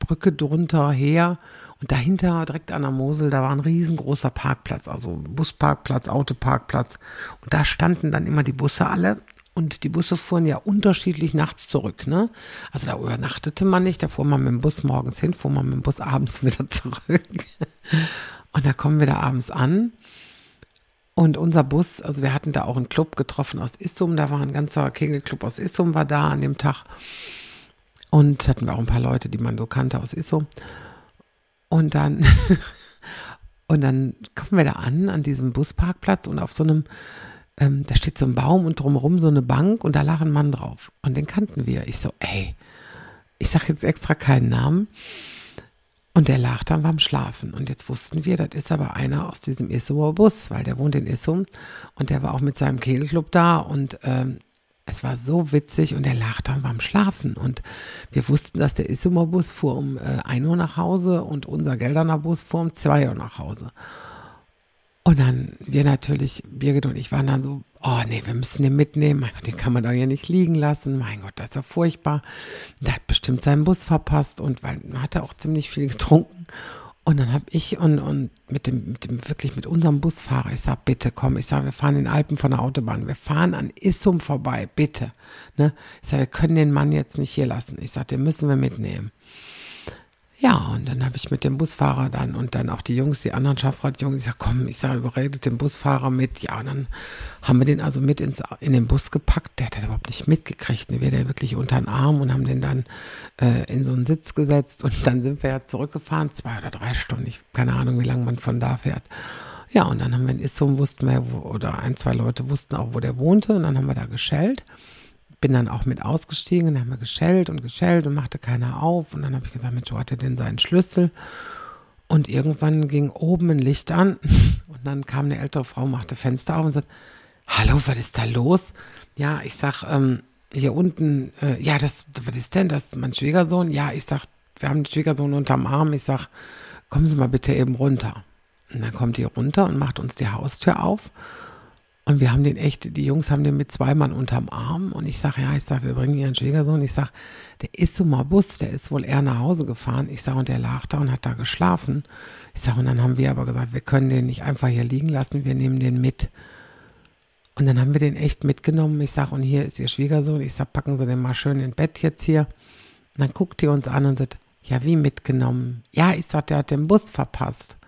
Brücke 0.00 0.32
drunter 0.32 0.90
her 0.90 1.38
und 1.80 1.92
dahinter, 1.92 2.44
direkt 2.46 2.72
an 2.72 2.82
der 2.82 2.90
Mosel, 2.90 3.30
da 3.30 3.42
war 3.42 3.50
ein 3.50 3.60
riesengroßer 3.60 4.30
Parkplatz, 4.30 4.88
also 4.88 5.22
Busparkplatz, 5.28 6.08
Autoparkplatz. 6.08 6.98
Und 7.42 7.54
da 7.54 7.64
standen 7.64 8.10
dann 8.10 8.26
immer 8.26 8.42
die 8.42 8.52
Busse 8.52 8.86
alle 8.86 9.20
und 9.56 9.84
die 9.84 9.88
Busse 9.88 10.18
fuhren 10.18 10.44
ja 10.44 10.58
unterschiedlich 10.58 11.32
nachts 11.32 11.66
zurück, 11.66 12.06
ne? 12.06 12.28
Also 12.72 12.88
da 12.88 12.98
übernachtete 12.98 13.64
man 13.64 13.84
nicht, 13.84 14.02
da 14.02 14.08
fuhr 14.08 14.26
man 14.26 14.40
mit 14.40 14.48
dem 14.48 14.60
Bus 14.60 14.84
morgens 14.84 15.18
hin, 15.18 15.32
fuhr 15.32 15.50
man 15.50 15.64
mit 15.64 15.74
dem 15.76 15.82
Bus 15.82 15.98
abends 16.00 16.42
wieder 16.44 16.68
zurück. 16.68 17.22
Und 18.52 18.66
da 18.66 18.74
kommen 18.74 19.00
wir 19.00 19.06
da 19.06 19.14
abends 19.14 19.50
an. 19.50 19.94
Und 21.14 21.38
unser 21.38 21.64
Bus, 21.64 22.02
also 22.02 22.20
wir 22.20 22.34
hatten 22.34 22.52
da 22.52 22.64
auch 22.64 22.76
einen 22.76 22.90
Club 22.90 23.16
getroffen 23.16 23.58
aus 23.58 23.76
Issum, 23.76 24.16
da 24.16 24.28
war 24.28 24.40
ein 24.40 24.52
ganzer 24.52 24.90
Kegelclub 24.90 25.42
aus 25.42 25.58
Issum 25.58 25.94
war 25.94 26.04
da 26.04 26.28
an 26.28 26.42
dem 26.42 26.58
Tag. 26.58 26.84
Und 28.10 28.46
hatten 28.48 28.66
wir 28.66 28.74
auch 28.74 28.78
ein 28.78 28.84
paar 28.84 29.00
Leute, 29.00 29.30
die 29.30 29.38
man 29.38 29.56
so 29.56 29.64
kannte 29.64 30.02
aus 30.02 30.12
Issum. 30.12 30.48
Und 31.70 31.94
dann, 31.94 32.26
und 33.68 33.80
dann 33.80 34.16
kommen 34.34 34.58
wir 34.58 34.64
da 34.64 34.72
an, 34.72 35.08
an 35.08 35.22
diesem 35.22 35.54
Busparkplatz 35.54 36.26
und 36.26 36.38
auf 36.38 36.52
so 36.52 36.62
einem 36.62 36.84
ähm, 37.58 37.84
da 37.86 37.94
steht 37.94 38.18
so 38.18 38.26
ein 38.26 38.34
Baum 38.34 38.66
und 38.66 38.80
drumherum 38.80 39.18
so 39.18 39.28
eine 39.28 39.42
Bank 39.42 39.84
und 39.84 39.96
da 39.96 40.02
lag 40.02 40.20
ein 40.20 40.30
Mann 40.30 40.52
drauf. 40.52 40.92
Und 41.02 41.16
den 41.16 41.26
kannten 41.26 41.66
wir. 41.66 41.88
Ich 41.88 41.98
so, 41.98 42.12
ey, 42.18 42.54
ich 43.38 43.48
sag 43.48 43.68
jetzt 43.68 43.84
extra 43.84 44.14
keinen 44.14 44.48
Namen. 44.48 44.88
Und 46.14 46.28
der 46.28 46.38
lag 46.38 46.64
dann 46.64 46.82
beim 46.82 46.98
Schlafen. 46.98 47.52
Und 47.52 47.68
jetzt 47.68 47.90
wussten 47.90 48.24
wir, 48.24 48.38
das 48.38 48.48
ist 48.54 48.72
aber 48.72 48.96
einer 48.96 49.28
aus 49.28 49.40
diesem 49.40 49.68
Issumer 49.68 50.14
Bus, 50.14 50.50
weil 50.50 50.64
der 50.64 50.78
wohnt 50.78 50.94
in 50.94 51.06
Issum 51.06 51.44
und 51.94 52.08
der 52.08 52.22
war 52.22 52.32
auch 52.32 52.40
mit 52.40 52.56
seinem 52.56 52.80
Kegelclub 52.80 53.30
da 53.30 53.58
und 53.58 53.98
ähm, 54.02 54.38
es 54.86 55.04
war 55.04 55.16
so 55.18 55.52
witzig 55.52 55.94
und 55.94 56.06
er 56.06 56.14
lag 56.14 56.40
dann 56.40 56.62
beim 56.62 56.80
Schlafen. 56.80 57.34
Und 57.34 57.62
wir 58.12 58.26
wussten, 58.28 58.58
dass 58.58 58.72
der 58.72 58.88
Issumer 58.88 59.26
Bus 59.26 59.52
fuhr 59.52 59.76
um 59.76 59.98
äh, 59.98 60.22
1 60.24 60.46
Uhr 60.46 60.56
nach 60.56 60.76
Hause 60.78 61.22
und 61.22 61.44
unser 61.44 61.76
Gelderner 61.76 62.18
Bus 62.18 62.44
fuhr 62.44 62.62
um 62.62 62.72
2 62.72 63.08
Uhr 63.08 63.14
nach 63.14 63.38
Hause. 63.38 63.72
Und 65.06 65.20
dann, 65.20 65.52
wir 65.60 65.84
natürlich, 65.84 66.42
Birgit 66.50 66.84
und 66.84 66.96
ich 66.96 67.12
waren 67.12 67.28
dann 67.28 67.40
so, 67.40 67.62
oh 67.80 68.00
nee, 68.08 68.22
wir 68.24 68.34
müssen 68.34 68.64
den 68.64 68.74
mitnehmen. 68.74 69.20
Mein 69.20 69.30
Gott, 69.34 69.46
den 69.46 69.56
kann 69.56 69.72
man 69.72 69.84
doch 69.84 69.92
hier 69.92 70.08
nicht 70.08 70.26
liegen 70.26 70.56
lassen. 70.56 70.98
Mein 70.98 71.20
Gott, 71.20 71.34
das 71.36 71.50
ist 71.50 71.54
ja 71.54 71.62
furchtbar. 71.62 72.22
Der 72.80 72.96
hat 72.96 73.06
bestimmt 73.06 73.40
seinen 73.40 73.62
Bus 73.62 73.84
verpasst 73.84 74.40
und 74.40 74.64
weil 74.64 74.80
man 74.82 75.00
hatte 75.00 75.22
auch 75.22 75.32
ziemlich 75.32 75.70
viel 75.70 75.86
getrunken. 75.86 76.48
Und 77.04 77.20
dann 77.20 77.32
habe 77.32 77.44
ich 77.50 77.78
und, 77.78 78.00
und 78.00 78.30
mit 78.48 78.66
dem, 78.66 78.84
mit 78.90 79.08
dem, 79.08 79.28
wirklich 79.28 79.54
mit 79.54 79.64
unserem 79.64 80.00
Busfahrer, 80.00 80.50
ich 80.52 80.62
sag, 80.62 80.84
bitte 80.84 81.12
komm, 81.12 81.36
ich 81.36 81.46
sag, 81.46 81.64
wir 81.64 81.70
fahren 81.70 81.94
in 81.94 82.08
Alpen 82.08 82.36
von 82.36 82.50
der 82.50 82.60
Autobahn, 82.60 83.06
wir 83.06 83.14
fahren 83.14 83.54
an 83.54 83.70
Issum 83.76 84.18
vorbei, 84.18 84.68
bitte. 84.74 85.12
Ne? 85.56 85.72
Ich 86.02 86.08
sag, 86.08 86.18
wir 86.18 86.26
können 86.26 86.56
den 86.56 86.72
Mann 86.72 86.90
jetzt 86.90 87.16
nicht 87.16 87.30
hier 87.30 87.46
lassen. 87.46 87.78
Ich 87.80 87.92
sag, 87.92 88.08
den 88.08 88.24
müssen 88.24 88.48
wir 88.48 88.56
mitnehmen. 88.56 89.12
Ja, 90.38 90.72
und 90.74 90.86
dann 90.86 91.02
habe 91.02 91.16
ich 91.16 91.30
mit 91.30 91.44
dem 91.44 91.56
Busfahrer 91.56 92.10
dann 92.10 92.34
und 92.34 92.54
dann 92.54 92.68
auch 92.68 92.82
die 92.82 92.94
Jungs, 92.94 93.22
die 93.22 93.32
anderen 93.32 93.56
Schaffradjungs, 93.56 94.16
ich 94.18 94.24
sage, 94.24 94.36
komm, 94.38 94.68
ich 94.68 94.76
sage, 94.76 94.98
überredet 94.98 95.46
den 95.46 95.56
Busfahrer 95.56 96.10
mit. 96.10 96.40
Ja, 96.42 96.58
und 96.60 96.66
dann 96.66 96.86
haben 97.40 97.58
wir 97.58 97.64
den 97.64 97.80
also 97.80 98.02
mit 98.02 98.20
ins, 98.20 98.42
in 98.60 98.74
den 98.74 98.86
Bus 98.86 99.10
gepackt. 99.10 99.58
Der 99.58 99.66
hat 99.66 99.76
das 99.76 99.84
überhaupt 99.84 100.08
nicht 100.08 100.28
mitgekriegt. 100.28 100.90
Wir 100.90 101.10
der 101.10 101.26
wirklich 101.26 101.56
unter 101.56 101.80
den 101.80 101.88
Arm 101.88 102.20
und 102.20 102.34
haben 102.34 102.44
den 102.44 102.60
dann 102.60 102.84
äh, 103.40 103.64
in 103.72 103.86
so 103.86 103.92
einen 103.92 104.04
Sitz 104.04 104.34
gesetzt 104.34 104.84
und 104.84 105.06
dann 105.06 105.22
sind 105.22 105.42
wir 105.42 105.50
ja 105.50 105.66
zurückgefahren, 105.66 106.34
zwei 106.34 106.58
oder 106.58 106.70
drei 106.70 106.92
Stunden. 106.92 107.26
Ich 107.26 107.40
keine 107.54 107.72
Ahnung, 107.72 107.98
wie 107.98 108.04
lange 108.04 108.24
man 108.24 108.38
von 108.38 108.60
da 108.60 108.76
fährt. 108.76 109.04
Ja, 109.70 109.84
und 109.84 110.00
dann 110.00 110.14
haben 110.14 110.26
wir 110.26 110.34
in 110.34 110.40
Issum, 110.40 110.76
wussten 110.76 111.08
wir, 111.08 111.32
wo, 111.32 111.38
oder 111.48 111.78
ein, 111.78 111.96
zwei 111.96 112.12
Leute 112.12 112.50
wussten 112.50 112.76
auch, 112.76 112.92
wo 112.92 113.00
der 113.00 113.16
wohnte 113.18 113.54
und 113.54 113.62
dann 113.62 113.76
haben 113.78 113.86
wir 113.86 113.94
da 113.94 114.04
geschellt 114.04 114.64
bin 115.46 115.52
dann 115.52 115.68
auch 115.68 115.86
mit 115.86 116.02
ausgestiegen, 116.02 116.74
dann 116.74 116.80
haben 116.80 116.90
wir 116.90 116.96
geschellt 116.96 117.48
und 117.50 117.62
geschellt 117.62 118.04
und 118.04 118.14
machte 118.14 118.36
keiner 118.36 118.82
auf. 118.82 119.14
Und 119.14 119.22
dann 119.22 119.36
habe 119.36 119.46
ich 119.46 119.52
gesagt, 119.52 119.72
Mensch, 119.72 119.92
wo 119.92 119.96
hat 119.96 120.10
er 120.10 120.16
denn 120.16 120.36
seinen 120.36 120.58
Schlüssel? 120.58 121.12
Und 122.08 122.28
irgendwann 122.28 122.88
ging 122.88 123.10
oben 123.10 123.50
ein 123.50 123.60
Licht 123.60 123.92
an 123.92 124.16
und 124.66 124.80
dann 124.82 125.06
kam 125.06 125.26
eine 125.26 125.38
ältere 125.38 125.64
Frau, 125.64 125.86
machte 125.86 126.16
Fenster 126.16 126.56
auf 126.56 126.66
und 126.66 126.72
sagt, 126.72 126.88
hallo, 127.46 127.80
was 127.86 127.96
ist 127.96 128.18
da 128.18 128.24
los? 128.24 128.72
Ja, 129.14 129.40
ich 129.44 129.54
sag, 129.54 129.84
ähm, 129.84 130.24
hier 130.52 130.74
unten, 130.74 131.32
äh, 131.40 131.62
ja, 131.62 131.78
das, 131.78 132.06
was 132.24 132.34
ist 132.36 132.56
denn 132.56 132.68
das? 132.68 132.96
Mein 132.96 133.14
Schwiegersohn? 133.14 133.70
Ja, 133.70 133.92
ich 133.92 134.04
sag, 134.04 134.24
wir 134.58 134.68
haben 134.68 134.82
den 134.82 134.92
Schwiegersohn 134.92 135.32
unterm 135.32 135.68
Arm. 135.68 135.92
Ich 135.92 136.02
sag, 136.02 136.26
kommen 136.88 137.06
Sie 137.06 137.14
mal 137.14 137.28
bitte 137.28 137.54
eben 137.54 137.76
runter. 137.76 138.24
Und 138.74 138.82
dann 138.82 138.92
kommt 138.92 139.16
die 139.16 139.22
runter 139.22 139.66
und 139.66 139.78
macht 139.78 140.00
uns 140.00 140.16
die 140.16 140.28
Haustür 140.28 140.82
auf. 140.82 141.12
Und 142.08 142.20
wir 142.20 142.30
haben 142.32 142.44
den 142.44 142.56
echt, 142.56 142.96
die 142.96 143.04
Jungs 143.04 143.32
haben 143.32 143.42
den 143.42 143.56
mit 143.56 143.72
zwei 143.72 143.92
Mann 143.96 144.12
unterm 144.12 144.48
Arm. 144.48 144.92
Und 144.92 145.06
ich 145.06 145.18
sage, 145.18 145.42
ja, 145.42 145.56
ich 145.56 145.64
sage, 145.64 145.88
wir 145.88 145.94
bringen 145.94 146.16
ihren 146.16 146.36
Schwiegersohn. 146.36 146.80
Ich 146.80 146.92
sage, 146.92 147.10
der 147.62 147.70
ist 147.72 147.96
so 147.96 148.04
mal 148.04 148.22
Bus, 148.22 148.58
der 148.58 148.70
ist 148.70 148.92
wohl 148.92 149.04
eher 149.04 149.22
nach 149.22 149.40
Hause 149.40 149.66
gefahren. 149.66 150.06
Ich 150.08 150.22
sage, 150.22 150.38
und 150.38 150.46
der 150.46 150.60
lag 150.60 150.86
da 150.86 150.98
und 150.98 151.10
hat 151.10 151.26
da 151.26 151.32
geschlafen. 151.32 152.04
Ich 152.54 152.60
sage, 152.60 152.78
und 152.78 152.86
dann 152.86 153.02
haben 153.02 153.18
wir 153.18 153.28
aber 153.28 153.44
gesagt, 153.44 153.74
wir 153.74 153.80
können 153.80 154.08
den 154.08 154.26
nicht 154.26 154.44
einfach 154.44 154.68
hier 154.68 154.84
liegen 154.84 155.08
lassen, 155.08 155.44
wir 155.44 155.56
nehmen 155.56 155.80
den 155.80 156.00
mit. 156.00 156.28
Und 157.56 157.66
dann 157.66 157.80
haben 157.80 157.92
wir 157.92 157.98
den 157.98 158.14
echt 158.14 158.44
mitgenommen. 158.44 159.00
Ich 159.00 159.10
sage, 159.10 159.34
und 159.34 159.42
hier 159.42 159.64
ist 159.64 159.80
ihr 159.80 159.88
Schwiegersohn. 159.88 160.40
Ich 160.40 160.52
sage, 160.52 160.70
packen 160.72 160.98
Sie 160.98 161.06
den 161.06 161.20
mal 161.20 161.34
schön 161.34 161.58
ins 161.58 161.74
Bett 161.74 162.02
jetzt 162.02 162.22
hier. 162.22 162.42
Und 163.16 163.24
dann 163.24 163.32
guckt 163.32 163.62
die 163.62 163.66
uns 163.66 163.88
an 163.88 164.06
und 164.06 164.18
sagt, 164.20 164.38
ja, 164.62 164.84
wie 164.84 164.94
mitgenommen? 164.94 165.82
Ja, 165.90 166.14
ich 166.14 166.26
sage, 166.26 166.46
der 166.46 166.58
hat 166.58 166.70
den 166.70 166.86
Bus 166.86 167.10
verpasst. 167.10 167.78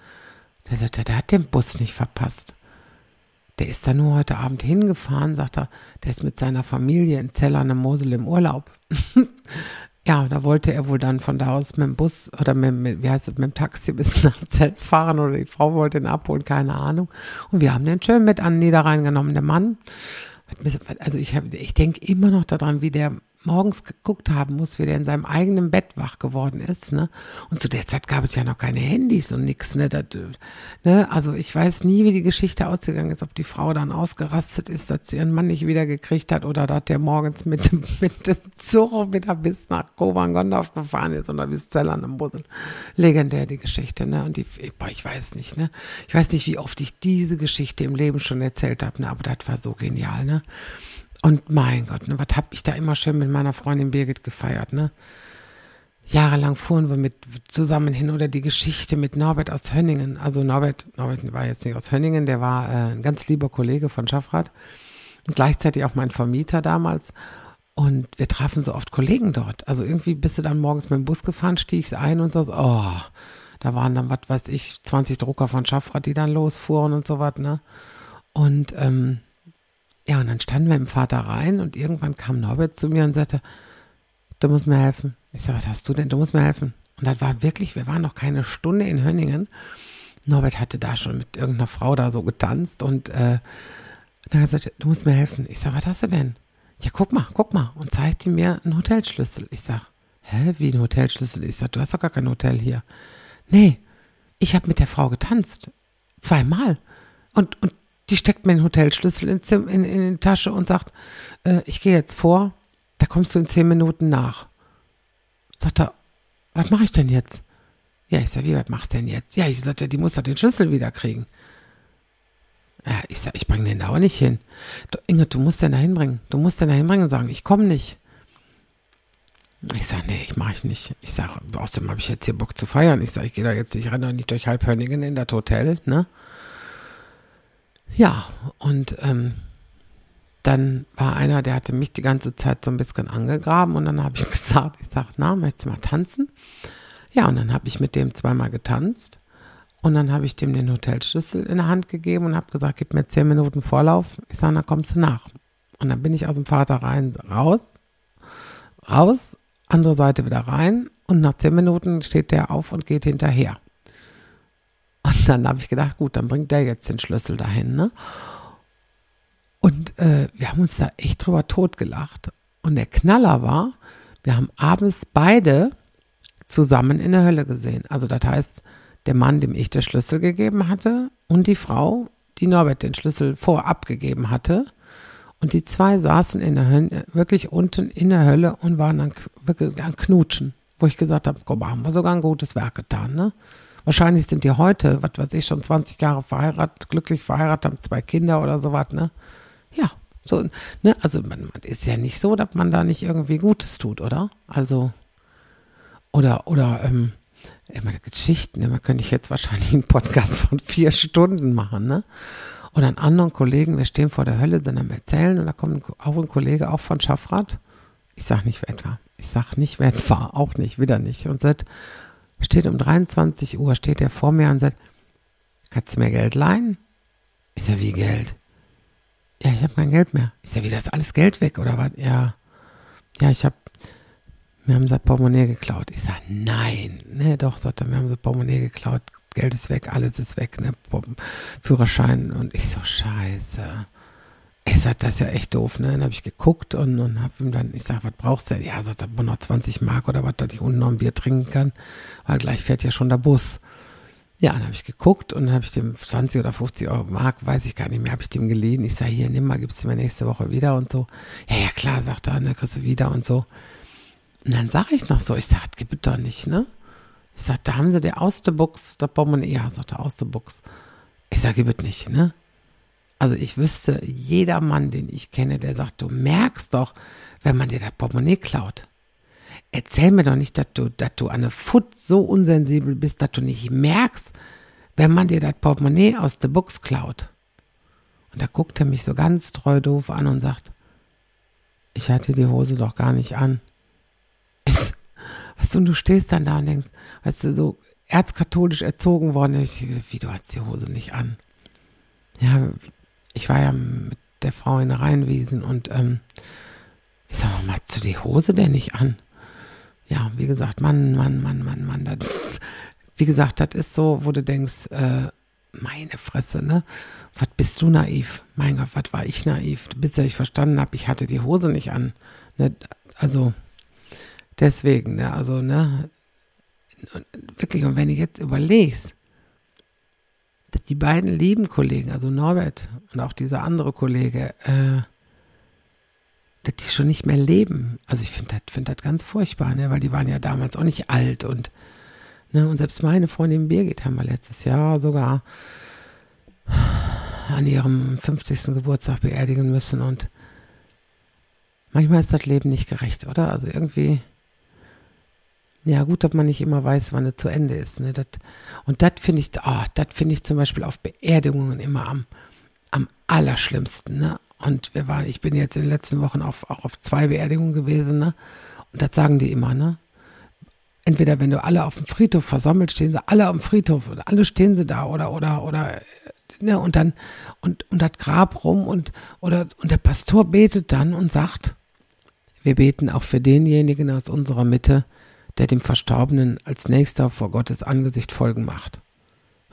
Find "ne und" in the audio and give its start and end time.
26.93-27.61, 44.07-44.37, 50.25-51.51, 77.37-78.75, 167.77-169.99, 342.53-342.79, 364.19-364.95, 368.19-369.03, 376.61-376.97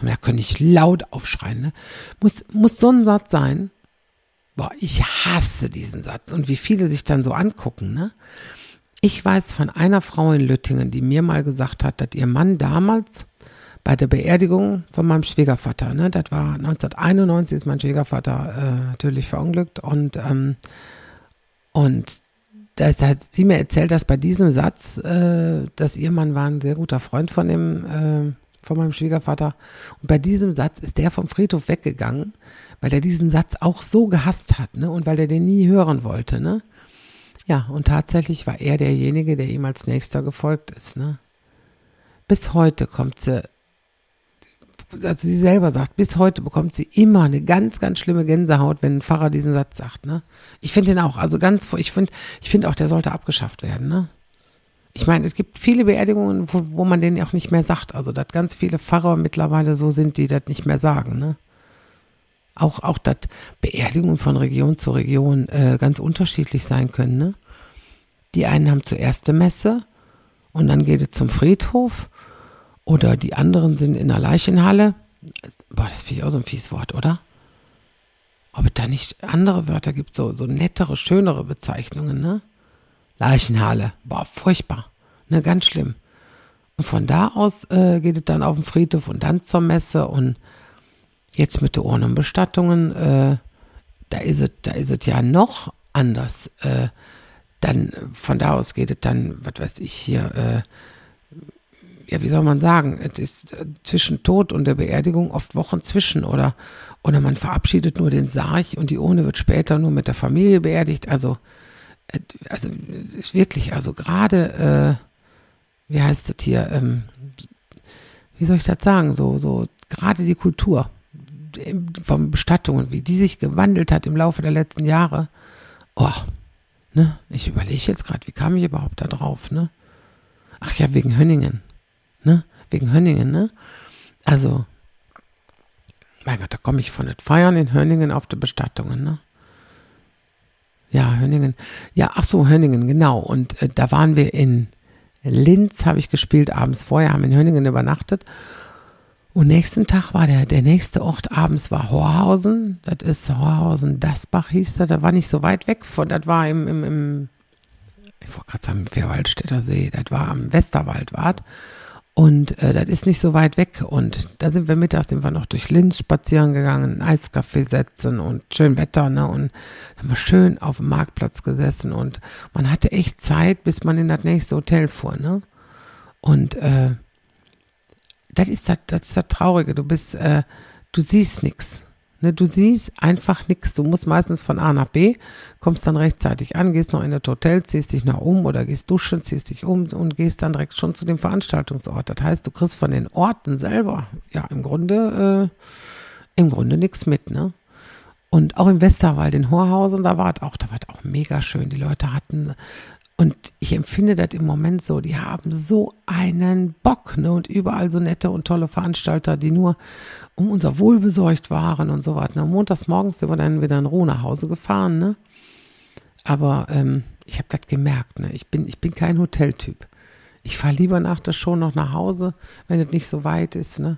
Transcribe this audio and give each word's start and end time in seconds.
Und 0.02 0.08
da 0.08 0.15
könnte 0.17 0.41
ich 0.41 0.60
laut 0.60 1.06
aufschreien. 1.12 1.62
Ne? 1.62 1.74
Muss, 2.21 2.43
muss 2.52 2.78
so 2.78 2.89
ein 2.89 3.06
Satz 3.06 3.32
sein. 3.32 3.71
Boah, 4.56 4.71
ich 4.80 5.04
hasse 5.04 5.69
diesen 5.69 6.04
Satz. 6.04 6.32
Und 6.32 6.48
wie 6.48 6.56
viele 6.56 6.88
sich 6.88 7.04
dann 7.04 7.24
so 7.24 7.32
angucken. 7.32 7.93
Ne? 7.93 8.12
Ich 9.02 9.24
weiß 9.24 9.54
von 9.54 9.69
einer 9.69 10.02
Frau 10.02 10.34
in 10.34 10.41
Lüttingen, 10.41 10.91
die 10.91 11.02
mir 11.02 11.21
mal 11.21 11.43
gesagt 11.43 11.84
hat, 11.84 12.02
dass 12.02 12.10
ihr 12.15 12.28
Mann 12.28 12.58
damals 12.58 13.26
bei 13.84 13.95
der 13.95 14.08
Beerdigung 14.08 14.84
von 14.91 15.06
meinem 15.06 15.21
Schwiegervater, 15.21 15.93
ne, 15.93 16.10
das 16.10 16.32
war 16.32 16.56
1991, 16.56 17.56
ist 17.56 17.65
mein 17.67 17.80
Schwiegervater 17.80 18.56
äh, 18.58 18.86
natürlich 18.88 19.28
verunglückt 19.28 19.80
und 19.80 20.17
ähm, 20.17 20.56
und 21.71 22.21
das 22.76 23.02
hat 23.02 23.34
sie 23.34 23.46
mir 23.46 23.58
erzählt, 23.58 23.92
dass 23.92 24.06
bei 24.06 24.18
diesem 24.18 24.52
Satz, 24.52 24.98
äh, 24.98 25.66
dass 25.76 25.98
ihr 25.98 26.12
Mann 26.12 26.36
war 26.36 26.48
ein 26.48 26.62
sehr 26.62 26.76
guter 26.76 27.00
Freund 27.00 27.32
von 27.32 27.48
dem, 27.48 27.86
äh, 27.86 28.34
von 28.62 28.78
meinem 28.78 28.92
Schwiegervater. 28.92 29.56
Und 30.02 30.08
bei 30.08 30.18
diesem 30.18 30.56
Satz 30.56 30.80
ist 30.80 30.98
der 30.98 31.12
vom 31.12 31.28
Friedhof 31.28 31.70
weggegangen, 31.70 32.34
weil 32.82 32.94
er 32.94 33.02
diesen 33.02 33.30
Satz 33.30 33.56
auch 33.62 33.82
so 33.82 34.08
gehasst 34.08 34.60
hat, 34.60 34.76
ne? 34.76 34.92
Und 34.92 35.06
weil 35.06 35.20
er 35.20 35.28
den 35.28 35.46
nie 35.46 35.68
hören 35.68 36.04
wollte, 36.04 36.42
ne? 36.42 36.60
Ja, 37.46 37.68
und 37.70 37.88
tatsächlich 37.88 38.48
war 38.48 38.60
er 38.60 38.78
derjenige, 38.78 39.38
der 39.38 39.48
ihm 39.48 39.66
als 39.66 39.88
nächster 39.88 40.24
gefolgt 40.24 40.72
ist, 40.72 40.98
ne? 40.98 41.20
Bis 42.28 42.54
heute 42.54 42.88
kommt 42.88 43.20
sie 43.20 43.44
also 45.03 45.27
sie 45.27 45.38
selber 45.38 45.71
sagt, 45.71 45.95
bis 45.95 46.15
heute 46.15 46.41
bekommt 46.41 46.73
sie 46.73 46.88
immer 46.93 47.23
eine 47.23 47.41
ganz, 47.41 47.79
ganz 47.79 47.99
schlimme 47.99 48.25
Gänsehaut, 48.25 48.77
wenn 48.81 48.97
ein 48.97 49.01
Pfarrer 49.01 49.29
diesen 49.29 49.53
Satz 49.53 49.77
sagt. 49.77 50.05
Ne? 50.05 50.23
Ich 50.62 50.71
finde 50.71 50.93
den 50.93 50.99
auch, 50.99 51.17
also 51.17 51.39
ganz, 51.39 51.67
ich 51.77 51.91
finde, 51.91 52.12
ich 52.41 52.49
finde 52.49 52.69
auch, 52.69 52.75
der 52.75 52.88
sollte 52.88 53.12
abgeschafft 53.12 53.63
werden. 53.63 53.88
Ne? 53.88 54.10
Ich 54.93 55.08
meine, 55.08 55.27
es 55.27 55.34
gibt 55.34 55.60
viele 55.60 55.86
Beerdigungen, 55.86 56.47
wo, 56.51 56.65
wo 56.71 56.86
man 56.86 57.01
den 57.01 57.21
auch 57.21 57.34
nicht 57.34 57.51
mehr 57.51 57.63
sagt. 57.63 57.95
Also, 57.95 58.12
dass 58.12 58.27
ganz 58.29 58.55
viele 58.55 58.79
Pfarrer 58.79 59.17
mittlerweile 59.17 59.75
so 59.75 59.91
sind, 59.91 60.17
die 60.17 60.27
das 60.27 60.43
nicht 60.47 60.65
mehr 60.65 60.79
sagen. 60.79 61.19
Ne? 61.19 61.36
Auch, 62.55 62.79
auch, 62.79 62.97
dass 62.97 63.17
Beerdigungen 63.60 64.17
von 64.17 64.38
Region 64.38 64.77
zu 64.77 64.91
Region 64.91 65.49
äh, 65.49 65.77
ganz 65.79 65.99
unterschiedlich 65.99 66.63
sein 66.63 66.91
können. 66.91 67.17
Ne? 67.17 67.34
Die 68.36 68.45
einen 68.45 68.71
haben 68.71 68.84
zuerst 68.84 69.29
eine 69.29 69.38
Messe 69.38 69.81
und 70.53 70.67
dann 70.67 70.86
geht 70.86 71.01
es 71.01 71.12
zum 71.12 71.27
Friedhof 71.27 72.10
oder 72.86 73.17
die 73.17 73.34
anderen 73.34 73.78
sind 73.78 73.95
in 73.95 74.08
der 74.08 74.19
Leichenhalle. 74.19 74.93
Boah, 75.69 75.89
das 75.89 76.04
finde 76.04 76.21
ich 76.21 76.24
auch 76.24 76.32
so 76.32 76.38
ein 76.38 76.43
fies 76.43 76.71
Wort, 76.71 76.93
oder? 76.93 77.19
Ob 78.54 78.65
es 78.65 78.71
da 78.74 78.88
nicht 78.88 79.24
andere 79.24 79.67
Wörter 79.67 79.91
gibt, 79.91 80.15
so, 80.15 80.36
so 80.36 80.45
nettere, 80.45 80.95
schönere 80.95 81.43
Bezeichnungen, 81.43 82.21
ne? 82.21 82.41
Leichenhalle. 83.17 83.93
Boah, 84.04 84.26
furchtbar. 84.26 84.91
Ne, 85.28 85.41
ganz 85.41 85.65
schlimm. 85.65 85.95
Und 86.78 86.86
von 86.86 87.08
da 87.08 87.30
aus 87.30 87.65
äh, 87.71 88.00
geht 88.00 88.17
es 88.17 88.26
dann 88.26 88.43
auf 88.43 88.56
den 88.56 88.63
Friedhof 88.63 89.08
und 89.08 89.24
dann 89.24 89.41
zur 89.41 89.62
Messe 89.62 90.08
und 90.08 90.38
jetzt 91.34 91.62
mit 91.62 91.76
den 91.76 91.84
Urnenbestattungen, 91.84 92.95
äh, 92.95 93.38
da 94.10 94.17
ist 94.19 94.39
es, 94.41 94.52
da 94.62 94.71
ist 94.71 94.91
es 94.91 95.06
ja 95.06 95.21
noch 95.21 95.74
anders. 95.93 96.52
Äh, 96.62 96.89
dann 97.62 97.91
von 98.13 98.38
da 98.38 98.56
aus 98.56 98.74
geht 98.74 98.91
es 98.91 98.98
dann, 99.02 99.38
was 99.39 99.54
weiß 99.58 99.80
ich 99.80 99.93
hier, 99.93 100.36
äh, 100.36 100.62
ja, 102.08 102.22
wie 102.22 102.28
soll 102.28 102.44
man 102.44 102.60
sagen, 102.60 103.00
es 103.02 103.20
ist 103.20 103.54
äh, 103.54 103.65
zwischen 103.84 104.24
Tod 104.24 104.52
und 104.52 104.65
der 104.65 104.76
Beerdigung 104.76 105.32
oft 105.32 105.56
Wochen 105.56 105.82
zwischen 105.82 106.24
oder, 106.24 106.56
oder 107.04 107.22
man 107.22 107.36
verabschiedet 107.36 108.00
nur 108.00 108.10
den 108.10 108.28
Sarg 108.28 108.68
und 108.78 108.89
die 108.89 108.98
Urne 108.98 109.26
wird 109.26 109.38
später 109.38 109.80
nur 109.80 109.91
mit 109.91 110.08
der 110.08 110.13
Familie 110.13 110.62
beerdigt. 110.62 111.08
Also, 111.08 111.38
äh, 112.08 112.20
also 112.50 112.70
ist 113.18 113.34
wirklich, 113.34 113.74
also 113.74 113.94
gerade, 113.94 115.00
äh, 115.89 115.94
wie 115.94 116.02
heißt 116.02 116.30
das 116.30 116.36
hier, 116.44 116.70
ähm, 116.72 117.04
wie 118.38 118.46
soll 118.46 118.58
ich 118.58 118.63
das 118.63 118.78
sagen, 118.82 119.15
so, 119.15 119.38
so, 119.38 119.68
gerade 119.89 120.24
die 120.24 120.36
Kultur 120.36 120.89
von 122.02 122.32
Bestattungen, 122.32 122.91
wie 122.91 123.02
die 123.02 123.15
sich 123.15 123.39
gewandelt 123.39 123.91
hat 123.91 124.06
im 124.06 124.18
Laufe 124.18 124.41
der 124.41 124.52
letzten 124.52 124.86
Jahre. 124.86 125.30
Oh, 125.96 126.12
ne, 126.94 127.18
ich 127.30 127.48
überlege 127.48 127.84
jetzt 127.86 128.04
gerade, 128.04 128.28
wie 128.28 128.34
kam 128.34 128.58
ich 128.58 128.65
überhaupt 128.65 129.00
da 129.00 129.08
drauf, 129.08 129.52
ne? 129.52 129.70
Ach 130.60 130.74
ja, 130.76 130.94
wegen 130.94 131.18
Hönningen 131.18 131.62
ne? 132.26 132.44
Wegen 132.70 132.92
Hönningen, 132.92 133.32
ne? 133.32 133.52
Also, 134.26 134.66
mein 136.26 136.40
Gott, 136.40 136.54
da 136.54 136.58
komme 136.58 136.80
ich 136.80 136.92
von 136.92 137.06
den 137.06 137.16
Feiern 137.24 137.56
in 137.56 137.74
Hönningen 137.74 138.12
auf 138.12 138.26
die 138.26 138.36
Bestattungen, 138.36 139.04
ne? 139.04 139.20
Ja, 140.92 141.16
Hönningen. 141.16 141.56
Ja, 141.94 142.12
ach 142.16 142.24
so, 142.24 142.48
Hönningen, 142.48 142.88
genau. 142.88 143.20
Und 143.20 143.62
äh, 143.62 143.70
da 143.74 143.92
waren 143.92 144.16
wir 144.16 144.34
in 144.34 144.68
Linz, 145.24 145.86
habe 145.86 146.00
ich 146.00 146.10
gespielt, 146.10 146.52
abends 146.52 146.84
vorher, 146.84 147.14
haben 147.14 147.24
in 147.24 147.36
Hönningen 147.36 147.66
übernachtet. 147.66 148.26
Und 149.34 149.48
nächsten 149.48 149.86
Tag 149.86 150.14
war 150.14 150.28
der, 150.28 150.46
der 150.46 150.62
nächste 150.62 151.04
Ort 151.04 151.34
abends 151.34 151.70
war 151.70 151.92
Horhausen. 151.92 152.80
Das 152.84 153.06
ist 153.06 153.30
Horhausen, 153.30 154.00
Dasbach 154.00 154.50
hieß 154.50 154.76
das. 154.76 154.88
Da 154.88 155.02
war 155.02 155.12
nicht 155.12 155.28
so 155.28 155.44
weit 155.44 155.68
weg 155.68 155.84
von, 155.84 156.08
das 156.08 156.26
war 156.26 156.48
im, 156.48 156.68
im, 156.70 156.84
im 156.86 157.30
ich 158.22 158.30
wollte 158.30 158.52
gerade 158.52 158.66
sagen, 158.66 158.80
im 158.80 158.88
Vierwaldstätter 158.88 159.62
See. 159.62 159.92
Das 159.92 160.06
war 160.10 160.30
am 160.30 160.54
Westerwaldwart. 160.54 161.44
Und 162.17 162.63
äh, 162.63 162.73
das 162.73 162.86
ist 162.86 163.06
nicht 163.06 163.19
so 163.19 163.34
weit 163.34 163.58
weg. 163.58 163.84
Und 163.86 164.30
da 164.38 164.49
sind 164.49 164.69
wir 164.69 164.78
mittags, 164.78 165.10
sind 165.10 165.23
wir 165.23 165.32
noch 165.32 165.45
durch 165.45 165.69
Linz 165.69 165.99
spazieren 165.99 166.54
gegangen, 166.54 167.01
ein 167.01 167.01
Eiskaffee 167.01 167.63
setzen 167.63 168.21
und 168.21 168.41
schön 168.54 168.78
Wetter, 168.78 169.10
ne? 169.10 169.28
Und 169.28 169.51
haben 169.97 170.10
wir 170.10 170.15
schön 170.15 170.58
auf 170.60 170.78
dem 170.78 170.88
Marktplatz 170.88 171.43
gesessen 171.43 171.91
und 171.91 172.21
man 172.54 172.71
hatte 172.71 172.93
echt 172.93 173.19
Zeit, 173.19 173.65
bis 173.65 173.84
man 173.84 173.97
in 173.97 174.08
das 174.08 174.23
nächste 174.23 174.56
Hotel 174.56 174.88
fuhr, 174.88 175.17
ne? 175.17 175.41
Und 176.21 176.56
äh, 176.56 176.91
das 178.34 178.47
ist 178.47 178.69
das, 178.69 178.78
das 178.88 179.01
ist 179.01 179.17
das 179.17 179.28
Traurige. 179.28 179.75
Du 179.75 179.84
bist, 179.84 180.15
äh, 180.15 180.43
du 180.93 181.01
siehst 181.01 181.43
nichts. 181.43 181.85
Ne, 182.26 182.34
du 182.34 182.46
siehst 182.46 182.92
einfach 182.98 183.48
nichts. 183.48 183.76
Du 183.76 183.84
musst 183.84 184.08
meistens 184.08 184.42
von 184.42 184.58
A 184.58 184.74
nach 184.74 184.90
B, 184.90 185.16
kommst 185.60 185.86
dann 185.86 185.96
rechtzeitig 185.96 186.56
an, 186.56 186.74
gehst 186.74 186.92
noch 186.92 187.04
in 187.04 187.12
das 187.12 187.22
Hotel, 187.28 187.62
ziehst 187.62 187.94
dich 187.94 188.04
noch 188.04 188.20
um 188.20 188.46
oder 188.46 188.66
gehst 188.66 188.90
duschen, 188.90 189.22
ziehst 189.22 189.52
dich 189.52 189.64
um 189.64 189.86
und 189.94 190.18
gehst 190.18 190.42
dann 190.42 190.52
direkt 190.52 190.76
schon 190.76 190.96
zu 190.96 191.06
dem 191.06 191.20
Veranstaltungsort. 191.20 192.10
Das 192.10 192.26
heißt, 192.26 192.48
du 192.48 192.50
kriegst 192.50 192.78
von 192.78 192.90
den 192.90 193.08
Orten 193.10 193.60
selber 193.60 194.08
ja 194.32 194.44
im 194.50 194.64
Grunde 194.64 195.52
äh, 195.52 196.42
im 196.42 196.50
Grunde 196.50 196.78
nichts 196.78 197.06
mit, 197.06 197.30
ne? 197.30 197.54
Und 198.32 198.58
auch 198.58 198.68
im 198.68 198.82
Westerwald, 198.82 199.36
in 199.36 199.52
Horhausen, 199.52 200.04
da 200.04 200.18
war 200.18 200.34
es 200.36 200.42
auch, 200.42 200.58
da 200.58 200.70
war 200.72 200.80
es 200.82 200.90
auch 200.90 201.04
mega 201.04 201.44
schön. 201.44 201.70
Die 201.70 201.78
Leute 201.78 202.12
hatten 202.12 202.56
Und 203.17 203.36
ich 203.60 203.71
empfinde 203.73 204.15
das 204.15 204.30
im 204.34 204.45
Moment 204.45 204.82
so, 204.82 204.99
die 204.99 205.17
haben 205.17 205.49
so 205.49 205.93
einen 206.06 206.75
Bock, 206.84 207.17
ne? 207.17 207.32
Und 207.32 207.47
überall 207.47 207.89
so 207.89 207.99
nette 207.99 208.30
und 208.30 208.45
tolle 208.45 208.67
Veranstalter, 208.67 209.38
die 209.38 209.51
nur 209.51 209.78
um 210.36 210.51
unser 210.51 210.80
Wohl 210.80 210.99
besorgt 210.99 211.49
waren 211.49 211.89
und 211.89 212.04
so 212.04 212.15
was. 212.15 212.36
Ne? 212.36 212.45
Montags 212.45 212.89
morgens 212.89 213.19
sind 213.19 213.30
wir 213.30 213.38
dann 213.38 213.62
wieder 213.62 213.80
in 213.80 213.86
Ruhe 213.86 214.06
nach 214.06 214.21
Hause 214.21 214.47
gefahren, 214.47 214.97
ne? 214.99 215.15
Aber 216.25 216.67
ähm, 216.69 217.04
ich 217.25 217.38
habe 217.38 217.47
das 217.49 217.62
gemerkt, 217.67 218.19
ne? 218.19 218.32
Ich 218.34 218.47
bin, 218.47 218.67
ich 218.67 218.80
bin 218.80 218.93
kein 218.93 219.17
Hoteltyp. 219.17 219.88
Ich 220.43 220.58
fahre 220.58 220.75
lieber 220.75 220.99
nach 220.99 221.21
der 221.21 221.32
Show 221.32 221.56
noch 221.56 221.73
nach 221.73 221.93
Hause, 221.93 222.34
wenn 222.67 222.82
es 222.82 222.91
nicht 222.91 223.08
so 223.08 223.23
weit 223.23 223.56
ist, 223.56 223.80
ne? 223.80 223.97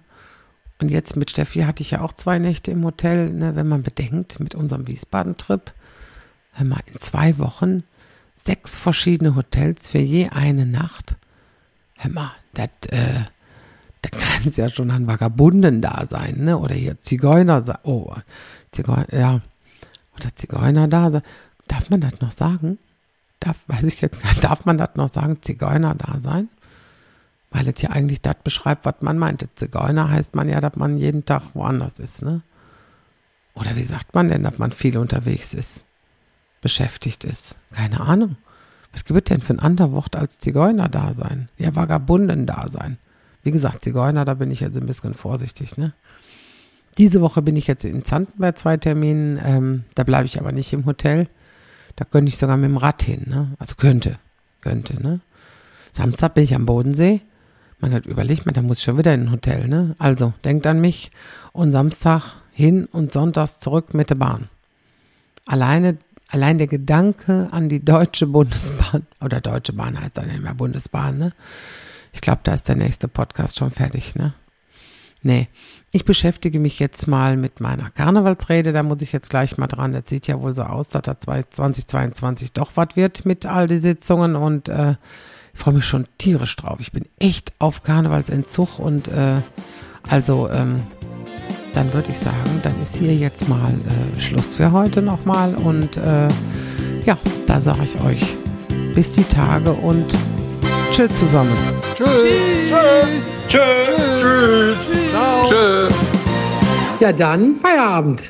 Und 0.79 0.91
jetzt 0.91 1.15
mit 1.15 1.31
Steffi 1.31 1.61
hatte 1.61 1.81
ich 1.81 1.89
ja 1.89 2.01
auch 2.01 2.13
zwei 2.13 2.37
Nächte 2.37 2.69
im 2.69 2.85
Hotel, 2.85 3.31
ne? 3.31 3.55
Wenn 3.55 3.67
man 3.67 3.81
bedenkt, 3.81 4.39
mit 4.39 4.53
unserem 4.53 4.87
Wiesbaden-Trip, 4.87 5.73
hör 6.51 6.65
mal, 6.67 6.81
in 6.85 6.99
zwei 6.99 7.39
Wochen 7.39 7.81
sechs 8.37 8.77
verschiedene 8.77 9.35
Hotels 9.35 9.89
für 9.89 9.99
je 9.99 10.29
eine 10.29 10.65
Nacht. 10.65 11.17
Hör 11.97 12.11
mal, 12.11 12.31
das, 12.53 12.69
äh, 12.89 13.21
das 14.01 14.11
kann 14.11 14.43
es 14.45 14.55
ja 14.55 14.69
schon 14.69 14.91
an 14.91 15.07
Vagabunden 15.07 15.81
da 15.81 16.05
sein, 16.07 16.43
ne? 16.43 16.57
Oder 16.57 16.75
hier 16.75 17.01
Zigeuner, 17.01 17.63
oh, 17.83 18.13
Zigeuner, 18.71 19.13
ja, 19.13 19.41
oder 20.15 20.33
Zigeuner 20.35 20.87
da 20.87 21.09
sein. 21.09 21.23
Darf 21.67 21.89
man 21.89 22.01
das 22.01 22.21
noch 22.21 22.31
sagen? 22.31 22.77
Darf, 23.39 23.57
weiß 23.67 23.83
ich 23.83 24.01
jetzt 24.01 24.21
gar 24.21 24.29
nicht, 24.29 24.43
darf 24.43 24.65
man 24.65 24.77
das 24.77 24.95
noch 24.95 25.09
sagen, 25.09 25.41
Zigeuner 25.41 25.95
da 25.95 26.19
sein? 26.19 26.49
Weil 27.49 27.67
es 27.67 27.81
ja 27.81 27.89
eigentlich 27.89 28.21
das 28.21 28.35
beschreibt, 28.43 28.85
was 28.85 28.95
man 29.01 29.17
meinte. 29.17 29.53
Zigeuner 29.55 30.09
heißt 30.09 30.35
man 30.35 30.49
ja, 30.49 30.61
dass 30.61 30.75
man 30.75 30.97
jeden 30.97 31.25
Tag 31.25 31.41
woanders 31.53 31.99
ist, 31.99 32.21
ne? 32.21 32.41
Oder 33.53 33.75
wie 33.75 33.83
sagt 33.83 34.13
man 34.13 34.27
denn, 34.27 34.43
dass 34.43 34.59
man 34.59 34.71
viel 34.71 34.97
unterwegs 34.97 35.53
ist? 35.53 35.83
Beschäftigt 36.61 37.23
ist? 37.23 37.55
Keine 37.71 38.01
Ahnung. 38.01 38.37
Was 38.91 39.05
gibt 39.05 39.29
es 39.29 39.33
denn 39.33 39.41
für 39.41 39.53
ein 39.53 39.59
anderes 39.59 39.91
Wort 39.91 40.15
als 40.15 40.39
Zigeuner-Dasein? 40.39 41.49
Ja, 41.57 41.75
Vagabunden-Dasein. 41.75 42.97
Wie 43.43 43.51
gesagt, 43.51 43.83
Zigeuner, 43.83 44.25
da 44.25 44.33
bin 44.33 44.51
ich 44.51 44.59
jetzt 44.59 44.77
ein 44.77 44.85
bisschen 44.85 45.13
vorsichtig, 45.13 45.77
ne? 45.77 45.93
Diese 46.97 47.21
Woche 47.21 47.43
bin 47.43 47.55
ich 47.55 47.67
jetzt 47.67 47.85
in 47.85 48.03
Zanten 48.03 48.39
bei 48.39 48.53
zwei 48.53 48.77
Terminen. 48.77 49.39
Ähm, 49.43 49.83
da 49.93 50.03
bleibe 50.03 50.25
ich 50.25 50.39
aber 50.39 50.51
nicht 50.51 50.73
im 50.73 50.85
Hotel. 50.87 51.27
Da 51.95 52.05
könnte 52.05 52.29
ich 52.29 52.37
sogar 52.37 52.57
mit 52.57 52.69
dem 52.69 52.77
Rad 52.77 53.03
hin, 53.03 53.25
ne? 53.27 53.53
Also 53.59 53.75
könnte, 53.75 54.17
könnte, 54.61 55.01
ne? 55.01 55.19
Samstag 55.93 56.33
bin 56.33 56.43
ich 56.43 56.55
am 56.55 56.65
Bodensee. 56.65 57.21
Man 57.79 57.93
hat 57.93 58.07
überlegt, 58.07 58.45
man, 58.45 58.55
da 58.55 58.63
muss 58.63 58.79
ich 58.79 58.83
schon 58.83 58.97
wieder 58.97 59.13
in 59.13 59.23
ein 59.23 59.31
Hotel, 59.31 59.67
ne? 59.67 59.95
Also, 59.99 60.33
denkt 60.43 60.65
an 60.65 60.81
mich. 60.81 61.11
Und 61.53 61.71
Samstag 61.71 62.35
hin 62.51 62.85
und 62.91 63.11
sonntags 63.11 63.59
zurück 63.59 63.93
mit 63.93 64.09
der 64.09 64.15
Bahn. 64.15 64.49
Alleine, 65.45 65.97
allein 66.29 66.57
der 66.57 66.67
Gedanke 66.67 67.47
an 67.51 67.69
die 67.69 67.83
Deutsche 67.83 68.27
Bundesbahn, 68.27 69.07
oder 69.21 69.41
Deutsche 69.41 69.73
Bahn 69.73 69.99
heißt 69.99 70.17
dann 70.17 70.41
mehr 70.41 70.53
Bundesbahn, 70.53 71.17
ne? 71.17 71.33
Ich 72.13 72.21
glaube, 72.21 72.41
da 72.43 72.53
ist 72.53 72.67
der 72.67 72.75
nächste 72.75 73.07
Podcast 73.07 73.57
schon 73.57 73.71
fertig, 73.71 74.15
ne? 74.15 74.33
Nee, 75.23 75.47
ich 75.91 76.05
beschäftige 76.05 76.59
mich 76.59 76.79
jetzt 76.79 77.07
mal 77.07 77.37
mit 77.37 77.59
meiner 77.59 77.89
Karnevalsrede. 77.89 78.71
Da 78.71 78.83
muss 78.83 79.01
ich 79.01 79.11
jetzt 79.11 79.29
gleich 79.29 79.57
mal 79.57 79.67
dran. 79.67 79.91
Das 79.91 80.03
sieht 80.07 80.27
ja 80.27 80.39
wohl 80.39 80.53
so 80.53 80.63
aus, 80.63 80.89
dass 80.89 81.01
da 81.01 81.19
2022 81.19 82.53
doch 82.53 82.71
was 82.75 82.95
wird 82.95 83.25
mit 83.25 83.45
all 83.45 83.67
die 83.67 83.79
Sitzungen 83.79 84.35
und 84.35 84.69
äh, 84.69 84.95
ich 85.53 85.59
freue 85.59 85.73
mich 85.73 85.85
schon 85.85 86.07
tierisch 86.19 86.55
drauf. 86.55 86.79
Ich 86.79 86.91
bin 86.91 87.05
echt 87.19 87.51
auf 87.57 87.81
Karnevalsentzug 87.81 88.79
und 88.79 89.07
äh, 89.07 89.41
also 90.07 90.49
ähm, 90.49 90.83
dann 91.77 91.93
würde 91.93 92.09
ich 92.09 92.17
sagen, 92.17 92.59
dann 92.63 92.73
ist 92.81 92.95
hier 92.95 93.13
jetzt 93.13 93.47
mal 93.47 93.71
äh, 93.71 94.19
Schluss 94.19 94.55
für 94.55 94.71
heute 94.71 94.99
nochmal 94.99 95.53
und 95.53 95.95
äh, 95.97 96.27
ja, 97.05 97.15
da 97.45 97.61
sage 97.61 97.83
ich 97.83 98.01
euch 98.01 98.35
bis 98.95 99.11
die 99.11 99.23
Tage 99.23 99.71
und 99.73 100.07
tschüss 100.91 101.13
zusammen. 101.13 101.55
Tschüss. 101.95 102.07
Tschüss. 102.67 102.79
Tschüss. 103.47 103.61
Tschüss. 104.19 104.87
Tschüss. 104.87 105.11
Ciao. 105.11 105.43
Tschüss. 105.47 105.93
Ja, 106.99 107.13
dann 107.13 107.57
Feierabend. 107.61 108.27